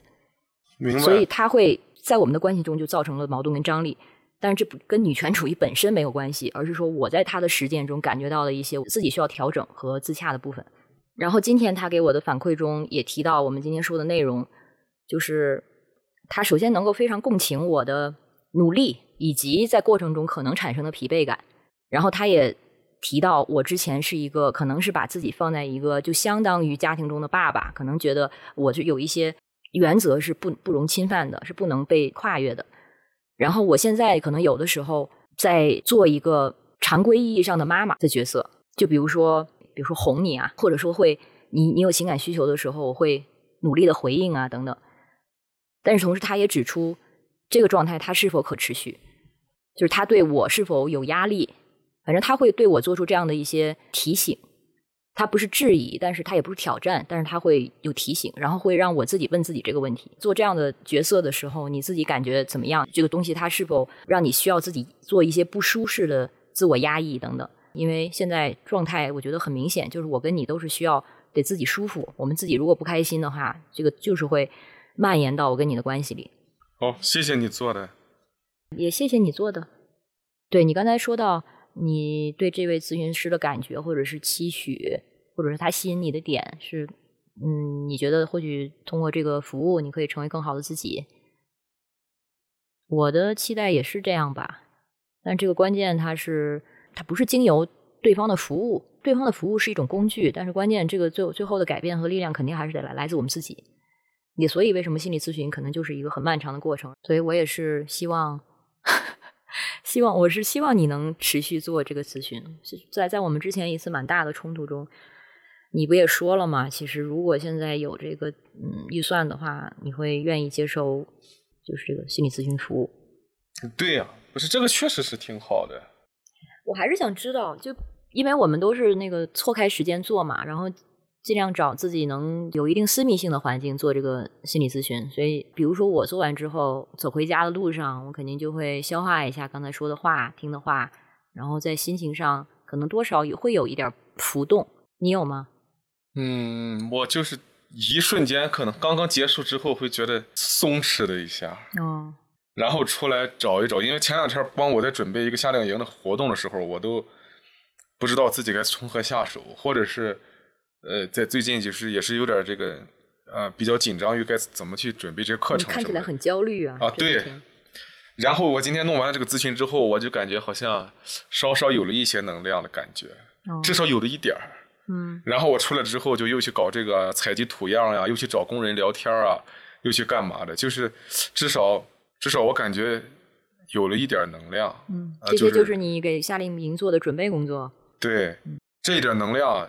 [0.78, 0.98] 明白。
[1.00, 3.96] 所以他会在我们的关系中就造成了矛盾跟张力，
[4.38, 10.62] 但是这不跟女权主义本身没有关系，而是说我在他的实践中感觉到了一些自己需要调整和自洽的部分。
[11.16, 14.46] 然后今天他给我的反馈中也提到，我们今天说的内容，
[15.08, 15.64] 就是
[16.28, 18.14] 他首先能够非常共情我的
[18.52, 21.38] 努力，以及在过程中可能产生的疲惫感。
[21.88, 22.54] 然后他也
[23.00, 29.34] 提到，我之前是一个可能是把自己放在一个就相当于家庭中的爸爸，可能觉得我就有一些
[29.72, 32.66] 原则是不不容侵犯的，是不能被跨越的。
[33.38, 35.08] 然后我现在可能有的时候
[35.38, 39.48] 在做一个常规意义上的妈妈的角色，就比如说。
[39.76, 41.20] 比如说哄你啊，或者说会
[41.50, 43.26] 你你有情感需求的时候，我会
[43.60, 44.74] 努力的回应啊等等。
[45.82, 46.96] 但是同时，他也指出
[47.50, 48.98] 这个状态它是否可持续，
[49.76, 51.50] 就是他对我是否有压力。
[52.04, 54.38] 反正他会对我做出这样的一些提醒，
[55.14, 62.88] 他不是质疑，但是他也不是挑战，但是他会有提醒，然后会让我自己问自己这个问题：做这样的角色的时候，你自己感觉怎么样？
[62.92, 67.48] 这个东西它是否让你需要自己做一些不舒适的自我压抑等等？
[67.76, 71.04] 因为现在状态，我觉得很明显，就是我跟你都是需要
[71.34, 72.08] 得自己舒服。
[72.16, 74.50] 我们自己如果不开心的话，这个就是会
[74.94, 76.30] 蔓延到我跟你的关系里。
[76.78, 77.90] 好，谢谢你做的，
[78.76, 79.68] 也谢谢你做的。
[80.48, 85.02] 对你刚才说到你对这位咨询师的感觉，或者是期许，
[85.34, 86.88] 或者是他吸引你的点是，
[87.42, 91.04] 嗯，你觉得或许通过这个服务，你可以成为更好的自己。
[92.88, 94.62] 我的期待也是这样吧，
[95.22, 96.62] 但这个关键它是。
[96.96, 97.64] 它不是经由
[98.02, 103.62] 对方的服务，对方的服务是一种工具，但是关键这个最最后的改变和力量肯定还是得来来自我们自己。
[104.36, 106.94] 也所以为什么心理咨询可能就是一个很漫长的过程？
[107.04, 108.40] 所以我也是希望
[109.84, 112.42] 希望我是希望你能持续做这个咨询。
[112.90, 114.86] 在在我们之前一次蛮大的冲突中，
[115.72, 116.68] 你不也说了吗？
[116.68, 121.06] 其实如果现在有这个嗯预算的话，你会愿意接受
[121.64, 122.90] 就是这个心理咨询服务？
[123.76, 125.82] 对呀，不是这个确实是挺好的。
[126.66, 127.74] 我还是想知道，就
[128.10, 130.70] 因为我们都是那个错开时间做嘛，然后。
[131.22, 140.88] 尽量找自己能有一定私密性的环境做这个心理咨询，所以比如说我做完之后走回家的路上，我肯定就会消化一下刚才说的话、听的话，
[141.32, 144.68] 然后在心情上可能多少也会有一点浮动。
[144.98, 145.48] 你有吗？
[146.14, 147.36] 嗯，我就是
[147.72, 152.14] 一瞬间，可能刚刚结束之后会觉得松弛了一下，哦，
[152.56, 157.06] 然后出来找一找，因为前两天帮我在准备一个夏令营的活动的时候，我都
[158.00, 160.18] 不知道自己该从何下手，或者是。
[160.82, 162.78] 呃，在最近就是也是有点这个
[163.32, 165.68] 啊，比较紧张于该怎么去准备这个课程。
[165.68, 166.76] 看起来很焦虑啊。
[166.80, 167.24] 啊，对。
[168.14, 170.88] 然后我今天弄完了这个咨询之后，我就感觉好像
[171.28, 173.08] 稍稍有了一些能量的感觉，
[173.64, 174.42] 至少有了一点儿。
[174.86, 175.20] 嗯。
[175.24, 179.42] 然后我出来之后，就又去搞这个采集土样呀，又去找工人聊天啊，
[179.82, 180.54] 又去干嘛的？
[180.54, 180.92] 就是
[181.34, 181.84] 至少
[182.20, 183.02] 至少我感觉
[183.72, 184.74] 有了一点能量。
[184.88, 185.16] 嗯。
[185.26, 187.72] 这些就是你给夏令营做的准备工作。
[187.98, 188.38] 对，
[188.82, 189.68] 这一点能量。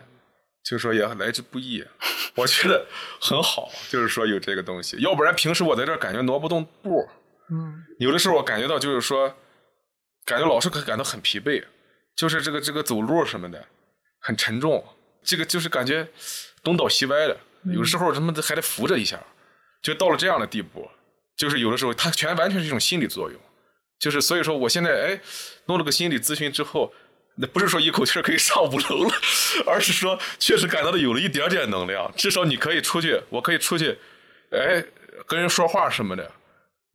[0.64, 1.82] 就是说也来之不易，
[2.36, 2.86] 我觉得
[3.22, 3.70] 很好。
[3.88, 7.08] 就是说有这个东西，要不然平时我在这感觉挪不动步。
[7.50, 9.34] 嗯，有的时候我感觉到就是说，
[10.26, 11.64] 感觉老是感到很疲惫，
[12.18, 13.66] 就是这个这个走路什么的
[14.20, 14.84] 很沉重，
[15.24, 16.06] 这个就是感觉
[16.62, 17.38] 东倒西歪的，
[17.74, 19.18] 有时候他妈的还得扶着一下，
[19.82, 20.86] 就到了这样的地步。
[21.38, 23.40] 就是有的时候它全完全是一种心理作用，
[24.00, 25.22] 就是所以说我现在哎
[25.68, 26.92] 弄了个心理咨询之后。
[27.40, 29.14] 那不是说一口气可以上五楼了，
[29.68, 33.96] 而是说确实感到了有了一点点能量，至少你可以出去，我可以出去，
[34.50, 34.84] 哎，
[35.28, 36.32] 跟人说话什么的，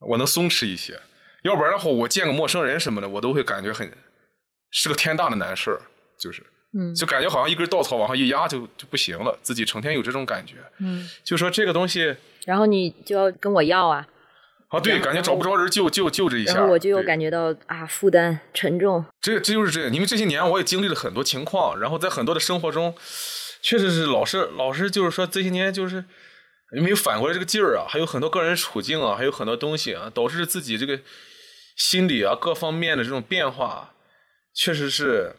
[0.01, 0.99] 我能松弛一些。
[1.45, 3.88] 要不然的话，我见个陌生人什么的，我都会感觉很
[4.72, 5.80] 是个天大的难事儿，
[6.18, 6.43] 就是，
[6.76, 12.16] 嗯，就感觉好像一根稻草往上一压就就不行了，自己成天有这种感觉，嗯，就说这个东西，
[12.47, 14.05] 然后你就要跟我要啊。
[14.72, 19.04] 啊，对，感觉找不着人救救救这一下，然后我就又感觉到啊，负担沉重。
[19.20, 22.94] 这这就是这样，因为这些年我也经历了很多情况，然后在很多的生活中，
[23.60, 26.02] 确实是老是老是就是说这些年就是
[26.70, 30.98] 没有反过来这个劲儿啊，还有很多个人处境啊，还有很多东西啊，导致自己这个
[31.76, 33.92] 心理啊各方面的这种变化，
[34.54, 35.36] 确实是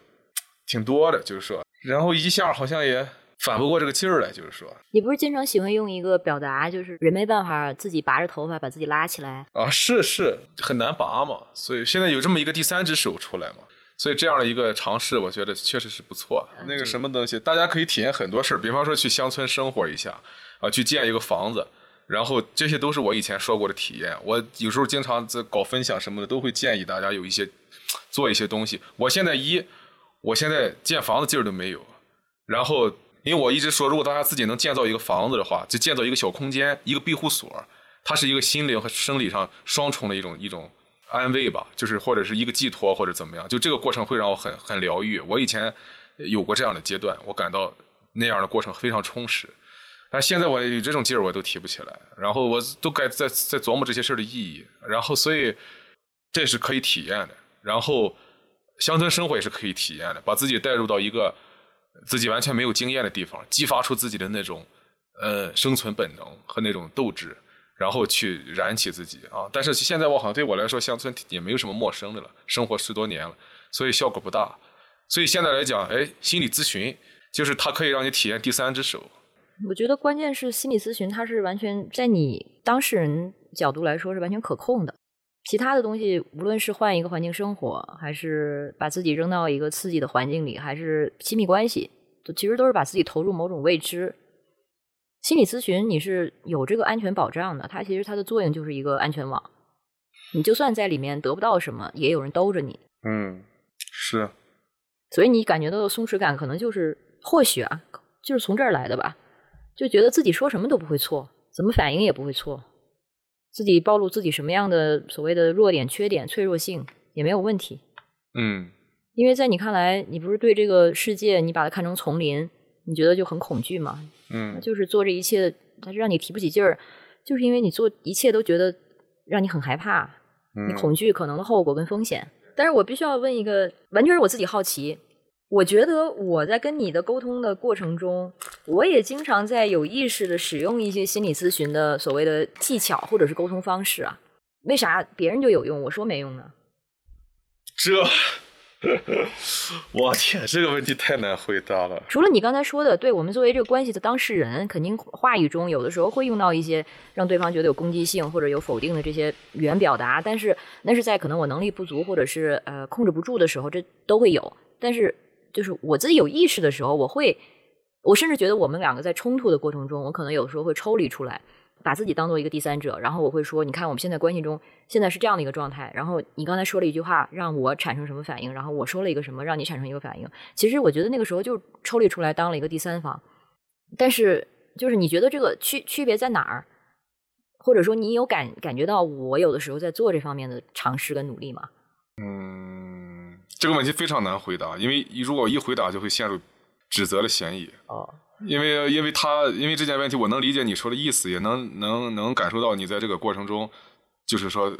[0.64, 3.08] 挺多的，就是说，然后一下好像也。
[3.38, 9.68] 反不过这个劲儿来，就是说，你不是经常喜欢用一个表达，就是人没办法自己拔着头发把自己拉起来啊？
[9.68, 11.38] 是是，很难拔嘛。
[11.52, 13.56] 所以现在有这么一个第三只手出来嘛，
[13.98, 16.48] 所以这样的一个尝试，我觉得确实是不错。
[16.66, 20.18] 那个什么东西，大家可以体验很多事儿，比方说去乡村生活一下
[20.60, 21.66] 啊，去建一个房子，
[22.06, 24.16] 然后这些都是我以前说过的体验。
[24.24, 27.46] 我有时候经常在搞分享什么的，都会建议大家有一些
[28.10, 28.80] 做一些东西。
[28.96, 29.62] 我现在一，
[30.22, 31.84] 我现在建房子劲儿都没有，
[32.46, 32.90] 然后。
[33.24, 37.64] 因为我一直说，如果大家自己能建造一个房子的话，就建造一个小空间，一个庇护所，
[38.04, 40.70] 它是一个心灵和生理上双重的一种一种
[41.08, 45.18] 安慰吧，就是或者是一个寄托或者怎么样，就这个过程会让我很很疗愈。
[45.20, 45.72] 我以前
[46.18, 47.74] 有过这样的阶段，我感到
[48.12, 49.48] 那样的过程非常充实，
[50.10, 55.56] 但现在我有这种劲儿我都提不起来，然后我都该在在琢磨这些事儿的意义，然后所以
[56.30, 58.14] 这是可以体验的，然后
[58.80, 61.34] 乡村生活也是可以体验的，把自己带入到一个。
[62.06, 64.64] 自己完全没有经验的地方，激发出自己的那种
[65.22, 67.36] 呃生存本能和那种斗志，
[67.76, 69.48] 然后去燃起自己啊！
[69.52, 73.34] 但是现在我好像对我来说，乡村也没有什么陌生的了，生活十多年了，
[73.72, 74.56] 所以效果不大。
[75.08, 76.96] 所以现在来讲，哎，心理咨询
[77.32, 79.10] 就是它可以让你体验第三只手。
[79.68, 84.94] 我觉得关键是心理咨询，它是完全在你当事人角度来说是完全可控的。
[85.44, 91.90] 其他的东西，无论是换一个环境生活，还是把自己扔到一个刺激的环境里，还是亲密关系，
[92.34, 94.14] 其实都是把自己投入某种未知。
[95.22, 99.42] 心理咨询你是有这个安全保障的，它其实它的作用就是一个安全网。
[100.32, 102.80] 你就算在里面得不到什么，也有人兜着你。
[103.06, 103.42] 嗯，
[103.78, 104.30] 是。
[105.10, 107.82] 所以你感觉到的松弛感，可能就是或许啊，
[108.22, 109.16] 就是从这儿来的吧？
[109.76, 112.64] 就觉得自己说什么都不会错，怎么反应也不会错。
[113.54, 117.78] 自己暴露自己什么样的所谓的弱点、缺点、脆弱性也没有问题。
[118.36, 118.68] 嗯，
[119.14, 122.50] 因为在你看来，你不是对这个世界你把它看成丛林，
[122.84, 124.00] 你觉得就很恐惧嘛？
[124.30, 126.76] 嗯，就是做这一切，它是让你提不起劲儿，
[127.24, 128.74] 就是因为你做一切都觉得
[129.24, 130.10] 让你很害怕，
[130.68, 132.26] 你恐惧可能的后果跟风险。
[132.56, 134.98] 但是我必须要问一个，完全是我自己好奇。
[135.48, 138.32] 我觉得我在跟你的沟通的过程中，
[138.64, 144.18] 我也经常在有意识的使用一些心理咨询的所谓的技巧或者是沟通方式啊。
[144.62, 146.44] 为啥别人就有用，我说没用呢？
[147.76, 148.02] 这，
[149.92, 152.02] 我天，这个问题太难回答了。
[152.08, 164.56] 除了你刚才说的，对我们作为这个关系的当事人，肯定话语中有的时候会用到一些让对方觉得有攻击性或者有否定的这些语言表达，但是那是在可能我能力不足或者是呃控制不住的时候，这都会有。
[164.80, 165.14] 但是
[165.54, 167.38] 就是我自己有意识的时候，我会，
[168.02, 171.40] 我甚至觉得我们两个在冲突的过程中，我可能有时候会抽离出来。
[171.82, 175.92] 把自己当做一个第三者，然后我会说：“你看，我们现在关系中现在是这样的一个状态。
[175.94, 178.54] 然后你刚才说了一句话，让我产生什么反应？
[178.54, 180.26] 然后我说了一个什么，让你产生一个反应？
[180.54, 183.20] 其实我觉得那个时候就抽离出来当了一个第三方。
[183.98, 184.48] 但是，
[184.78, 186.64] 就是你觉得这个区区别在哪儿？
[187.58, 191.68] 或者说，你有感感觉到我有的时候在做这方面的尝试跟努力吗？”
[192.16, 193.13] 嗯，
[193.58, 196.40] 这个问题非常难回答，因为如果一回答就会陷入
[196.90, 197.70] 指责的嫌疑。
[197.86, 198.06] 啊。
[198.46, 203.70] 因为，因为他，因为这件问题，我能理解你说的意思，也能能能感受到你在这个过程中，
[204.26, 204.76] 就是说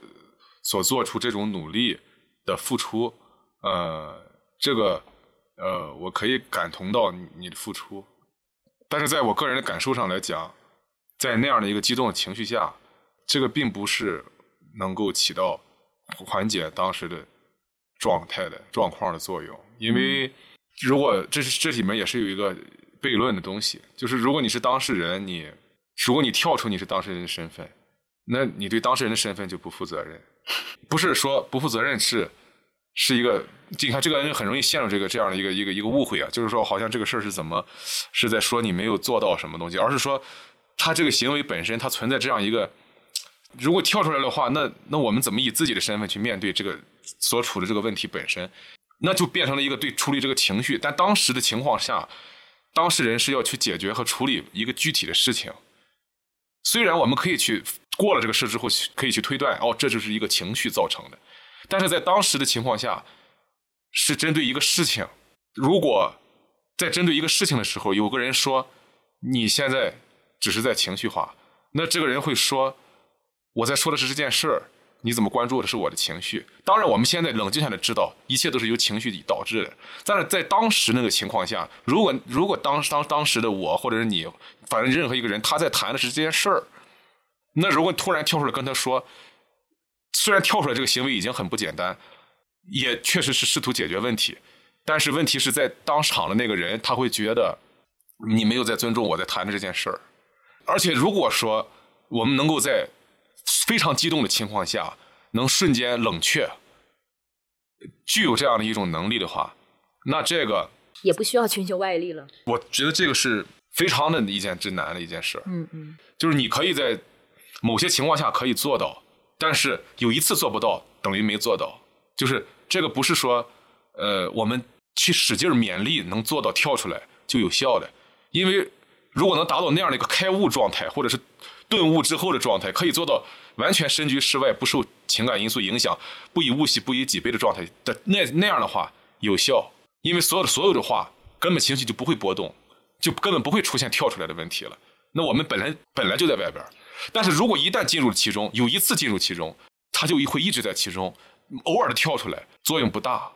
[0.62, 1.98] 所做出这种努力
[2.44, 3.14] 的付出，
[3.62, 4.20] 呃，
[4.58, 5.00] 这个
[5.56, 8.04] 呃，我可以感同到你的付出，
[8.88, 10.52] 但是在我个人的感受上来讲，
[11.16, 12.74] 在那样的一个激动的情绪下，
[13.26, 14.22] 这个并不是
[14.78, 15.58] 能够起到
[16.26, 17.24] 缓解当时的
[18.04, 20.30] 状态的状况的作用，因为
[20.82, 22.54] 如果这是这里面也是有一个。
[23.04, 25.46] 悖论的东西，就是如果你是当事人，你
[26.06, 27.68] 如果你跳出你是当事人的身份，
[28.24, 30.18] 那你对当事人的身份就不负责任。
[30.88, 32.26] 不是说不负责任是
[32.94, 33.44] 是一个，
[33.78, 37.62] 你看这个人很容易陷入这个这样的一个一个一个误会啊，就是说好像这个事儿是怎么
[38.10, 40.18] 是在说你没有做到什么东西，而是说
[40.78, 42.72] 他这个行为本身它存在这样一个，
[43.58, 46.78] 如果跳出来的话，那那我们怎么以自己的身份去面对这个
[47.20, 48.50] 所处的这个问题本身，
[48.98, 52.08] 那就变成了一个对处理这个情绪，但当时的情况下。
[52.76, 55.52] 当事人是要去解决和处理一个具体的事情，
[56.64, 57.62] 虽然我们可以去
[57.96, 61.16] 过了这个事之后，可以去推断，哦，这就是一个情绪造成的，
[61.68, 63.04] 但是在当时的情况下，
[63.92, 65.06] 是针对一个事情。
[65.54, 66.12] 如果
[66.76, 68.68] 在针对一个事情的时候，有个人说
[69.20, 69.94] 你现在
[70.40, 71.32] 只是在情绪化，
[71.74, 72.76] 那这个人会说，
[73.54, 74.62] 我在说的是这件事儿。
[75.06, 76.46] 你怎么关注的是我的情绪？
[76.64, 79.70] 当然，我们现在冷静下来知道，一切都是由情绪导致的。
[80.02, 84.26] 但是在当时那个情况下，如果如果当当当时的我或者是你，
[84.70, 86.64] 反正任何一个人，他在谈的是这件事儿，
[87.56, 89.06] 那如果突然跳出来跟他说，
[90.14, 91.94] 虽然跳出来这个行为已经很不简单，
[92.70, 94.38] 也确实是试图解决问题，
[94.86, 97.58] 但是问题是在当场的那个人他会觉得
[98.26, 100.00] 你没有在尊重我在谈的这件事儿，
[100.64, 101.70] 而且如果说
[102.08, 102.88] 我们能够在。
[103.66, 104.96] 非常激动的情况下，
[105.32, 106.48] 能瞬间冷却，
[108.06, 109.54] 具有这样的一种能力的话，
[110.06, 110.70] 那这个
[111.02, 112.26] 也不需要寻求外力了。
[112.46, 115.42] 我觉得这个是非常的一件真难的一件事。
[115.46, 116.98] 嗯嗯，就是你可以在
[117.60, 119.02] 某些情况下可以做到，
[119.38, 121.80] 但是有一次做不到，等于没做到。
[122.16, 123.48] 就是这个不是说，
[123.94, 124.62] 呃，我们
[124.96, 127.90] 去使劲勉力能做到跳出来就有效的，
[128.30, 128.70] 因为
[129.14, 131.18] 如果能达到那样的一个开悟状态，或者是。
[131.66, 133.24] 顿悟之后的状态，可以做到
[133.56, 135.98] 完全身居室外，不受情感因素影响，
[136.30, 142.54] 不以物喜，不以己悲的状态的那那样的话有效，因为所有的所有的话，根本情绪就不会波动，
[143.00, 144.76] 就根本不会出现跳出来的问题了。
[145.12, 146.62] 那我们本来本来就在外边，
[147.14, 149.56] 但是如果一旦进入其中，有一次进入其中，
[149.90, 151.12] 他就会一直在其中，
[151.64, 153.32] 偶尔的跳出来作用不大。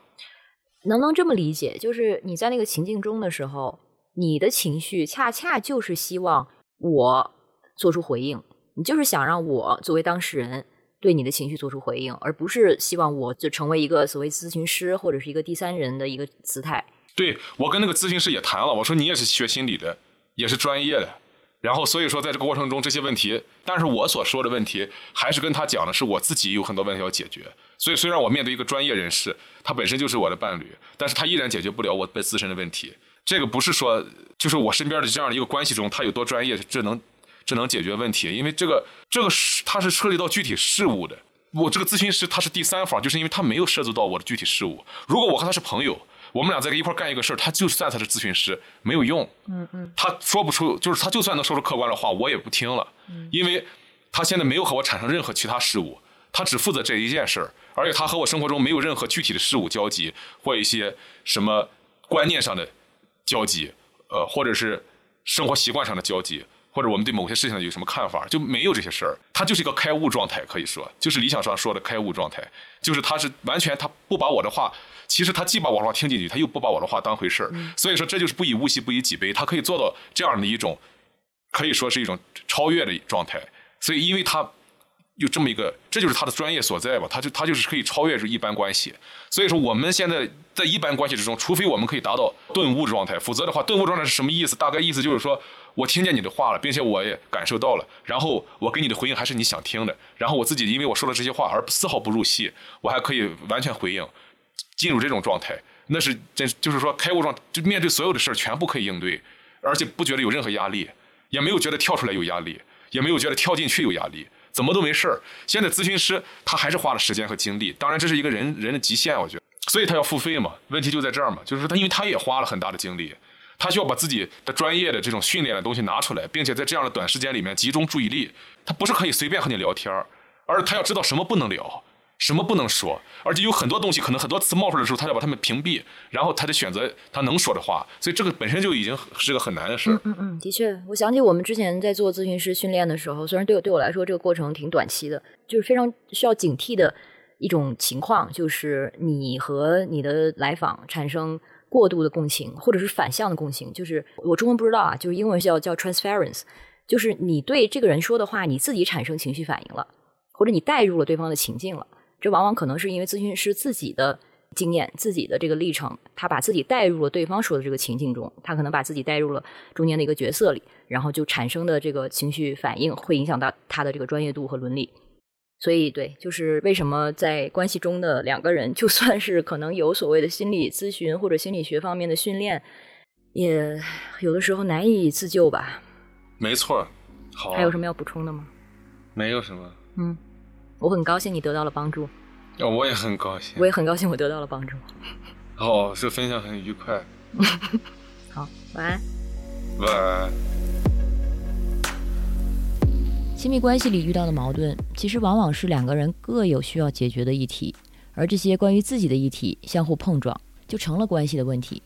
[0.84, 1.78] 能不能这么理解？
[1.78, 3.80] 就是你在那个情境中的时候，
[4.18, 6.48] 你的情绪恰恰就是希望
[6.78, 7.34] 我。
[7.80, 8.42] 做出回应，
[8.74, 10.66] 你就是想让我作为当事人
[11.00, 16.84] 对你的情绪做出回应，而不是希望我就成为一个所谓咨询师或者是一个第三人的一个姿态。
[17.14, 19.96] 对我跟那个咨询师也谈了，我说你也是学心理的，
[20.34, 21.08] 也是专业的，
[21.60, 27.46] 然后所以说在这个过程中这些问题，但是我所说的问题还是跟他讲的是我自己有很多问题要解决，
[27.78, 32.96] 所以虽然我面对一个专业人士，他本身就是我的伴侣，但是他依然解决不了我自身的问题。
[33.28, 34.02] 这个不是说
[34.38, 36.98] 就是我身边的这样的一个关系中他有多专业，这能。
[37.48, 41.18] 这能解决问题，因为这个这个是它是涉及到具体事务的。
[41.52, 44.84] 我这个咨询师他是第三方，就是因为他没有涉足到我的具体事务。
[45.06, 45.98] 如果我和他是朋友，
[46.30, 49.26] 我们俩在一块干一个事儿，他就算他是咨询师没有用。
[49.46, 49.90] 嗯嗯。
[49.96, 52.86] 他说不出，就是他就算能说出客观的话，我也不听了。
[53.08, 53.26] 嗯。
[53.32, 53.66] 因为
[54.12, 55.98] 他现在没有和我产生任何其他事务，
[56.30, 60.12] 他只负责这一件事儿，而且他和我生活中没有任何具体的事物交集
[60.44, 60.94] 或一些
[61.24, 61.66] 什么
[62.08, 62.68] 观念上的
[63.28, 63.70] 交集，
[64.08, 64.82] 呃，或者是
[65.24, 66.44] 生活习惯上的交集。
[66.70, 69.18] 或者我们对某些事情有什么看法，就没有这些事儿。
[69.32, 72.46] 他就是一个开悟状态，可以说就是理想上说的开悟状态，
[72.80, 74.72] 就是他是完全他不把我的话，
[75.08, 77.52] 其实他既把我的话听进去，他又不把我的话当回事儿。
[77.76, 79.32] 所以说这就是不以物喜，不以己悲。
[79.32, 80.78] 他可以做到这样的一种，
[81.50, 83.42] 可以说是一种超越的状态。
[83.80, 84.48] 所以因为他
[85.18, 87.06] 有这么一个，这就是他的专业所在吧？
[87.10, 88.94] 他就他就是可以超越这一般关系。
[89.28, 94.54] 所以说我们现在在一般关系之中，除非我们可以达到顿悟状态，否则的话，顿悟状态是什么意思？
[94.54, 95.40] 大概意思就是说
[95.74, 104.06] 我听见你的话了，并且我也感受到了，然后我给你的回应还是你想听的，然后我自己因为我说了这些话而丝毫不入戏，我还可以完全回应，
[104.76, 109.20] 进入这种状态，那是真就是说开悟状，就面对所有的事儿全部可以应对，
[109.62, 110.88] 而且不觉得有任何压力，
[111.30, 112.60] 也没有觉得跳出来有压力，
[112.92, 114.24] 也没有觉得跳进去有压力。
[114.58, 115.20] 怎么都没事儿。
[115.46, 120.52] 现在咨询师他还是花了时间和精力，当然这是一个人人的极限，我觉得，所以他要付费嘛。
[120.70, 123.14] 问题就在这儿嘛，就是他因为他也花了很大的精力，
[123.56, 128.32] 他需要把自己的专业的这种训练的东西拿出来，并且在这样的短时间里面集中注意力。
[128.66, 130.04] 他不是可以随便和你聊天儿，
[130.46, 131.84] 而他要知道什么不能聊。
[132.18, 133.00] 什么不能说？
[133.24, 137.86] 而且有很多东西，可能很多词冒出来的时候，他要把他们屏蔽，然后他得选择他能说的话。
[138.00, 139.90] 所以这个本身就已经是个很难的事。
[140.04, 146.92] 嗯嗯，的确，我想起我们之前在做咨询师训练的时候，虽然对我对我来说这个过程挺短期的，就是非常需要警惕的
[147.38, 151.38] 一种情况，就是你和你的来访产生
[151.68, 153.72] 过度的共情，或者是反向的共情。
[153.72, 156.42] 就是我中文不知道啊，就是英文叫叫 transference，
[156.88, 159.86] 就是你对这个人说的话，你自己产生情绪反应了，
[160.32, 161.86] 或者你带入了对方的情境了。
[162.20, 164.18] 这往往可能是因为咨询师自己的
[164.54, 174.90] 经验、自己的这个历程，他把自己带入了对方说的这个情境中，他可能把自己带入了中间的一个角色里，然后就产生的这个情绪反应会影响到他的这个专业度和伦理。
[175.60, 182.62] 所以，对，就是为什么在关系中的两个人，就算是可能有所谓的心理咨询或者心理学方面的训练，
[183.32, 183.76] 也
[184.20, 185.82] 有的时候难以自救吧。
[186.38, 186.86] 没错，
[187.34, 188.46] 好，还有什么要补充的吗？
[189.14, 190.16] 没有什么，嗯。
[190.80, 192.08] 我很高兴你得到了帮助，
[192.60, 194.76] 哦，我也很高兴，我也很高兴我得到了帮助。
[195.56, 197.04] 哦，这分享很愉快。
[198.30, 199.00] 好，晚安。
[199.80, 200.30] 晚安。
[203.36, 207.74] 亲密关系里遇到的矛盾，其实往往是两个人各有需要解决的议题，
[208.14, 211.82] 而这些关于自己的议题相互碰撞，就成了关系的问题。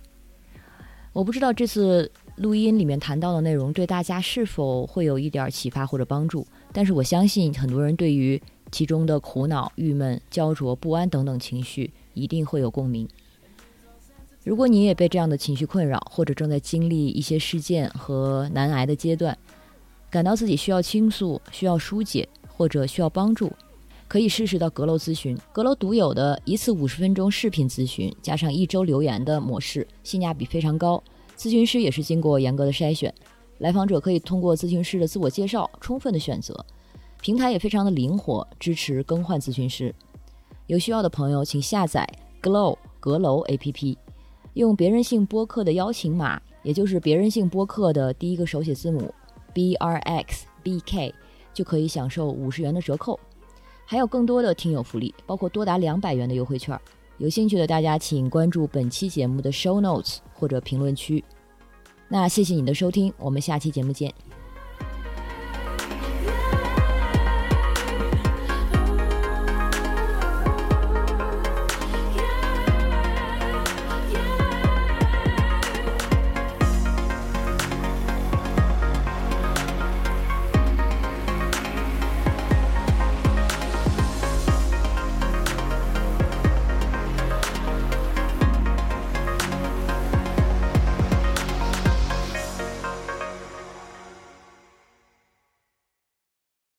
[1.15, 8.39] 我不知道这次录音里面谈到的内容对大家是否会有一点启发或者帮助，但是我相信很多人对于。
[8.73, 13.07] 其中的苦恼、郁闷、焦灼、不安等等情绪一定会有共鸣。
[14.43, 19.39] 如果你也被这样的情绪困扰，或者正在经历一些事件和难挨的阶段，
[20.11, 23.53] 感到自己需要倾诉、需要疏解或者需要帮助，
[24.09, 25.39] 可以试试到阁楼咨询。
[25.53, 31.01] 阁楼独有的一次五十分钟视频咨询，加上一周留言的模式，性价比非常高。
[31.37, 33.15] 咨询师也是经过严格的筛选，
[33.59, 36.67] 来访者可以通过咨询师的自我介绍，充分的选择。
[37.23, 39.95] 平台也非常的灵活，支持更换咨询师。
[40.67, 42.05] 有需要的朋友，请下载
[42.43, 43.97] Glow 阁楼 APP，
[44.55, 49.15] 用别人性播客的邀请码，也就是别人性播客的第一个手写字母
[49.55, 51.15] BRXBK，
[51.55, 53.19] 就可以享受五十元的折扣。
[53.85, 56.77] 还有更多的听友福利，包括多达两百元的优惠券。
[57.19, 61.23] 有兴趣的大家，请关注本期节目的 Show Notes 或者评论区。
[62.09, 64.13] 那谢谢你的收听，我们下期节目见。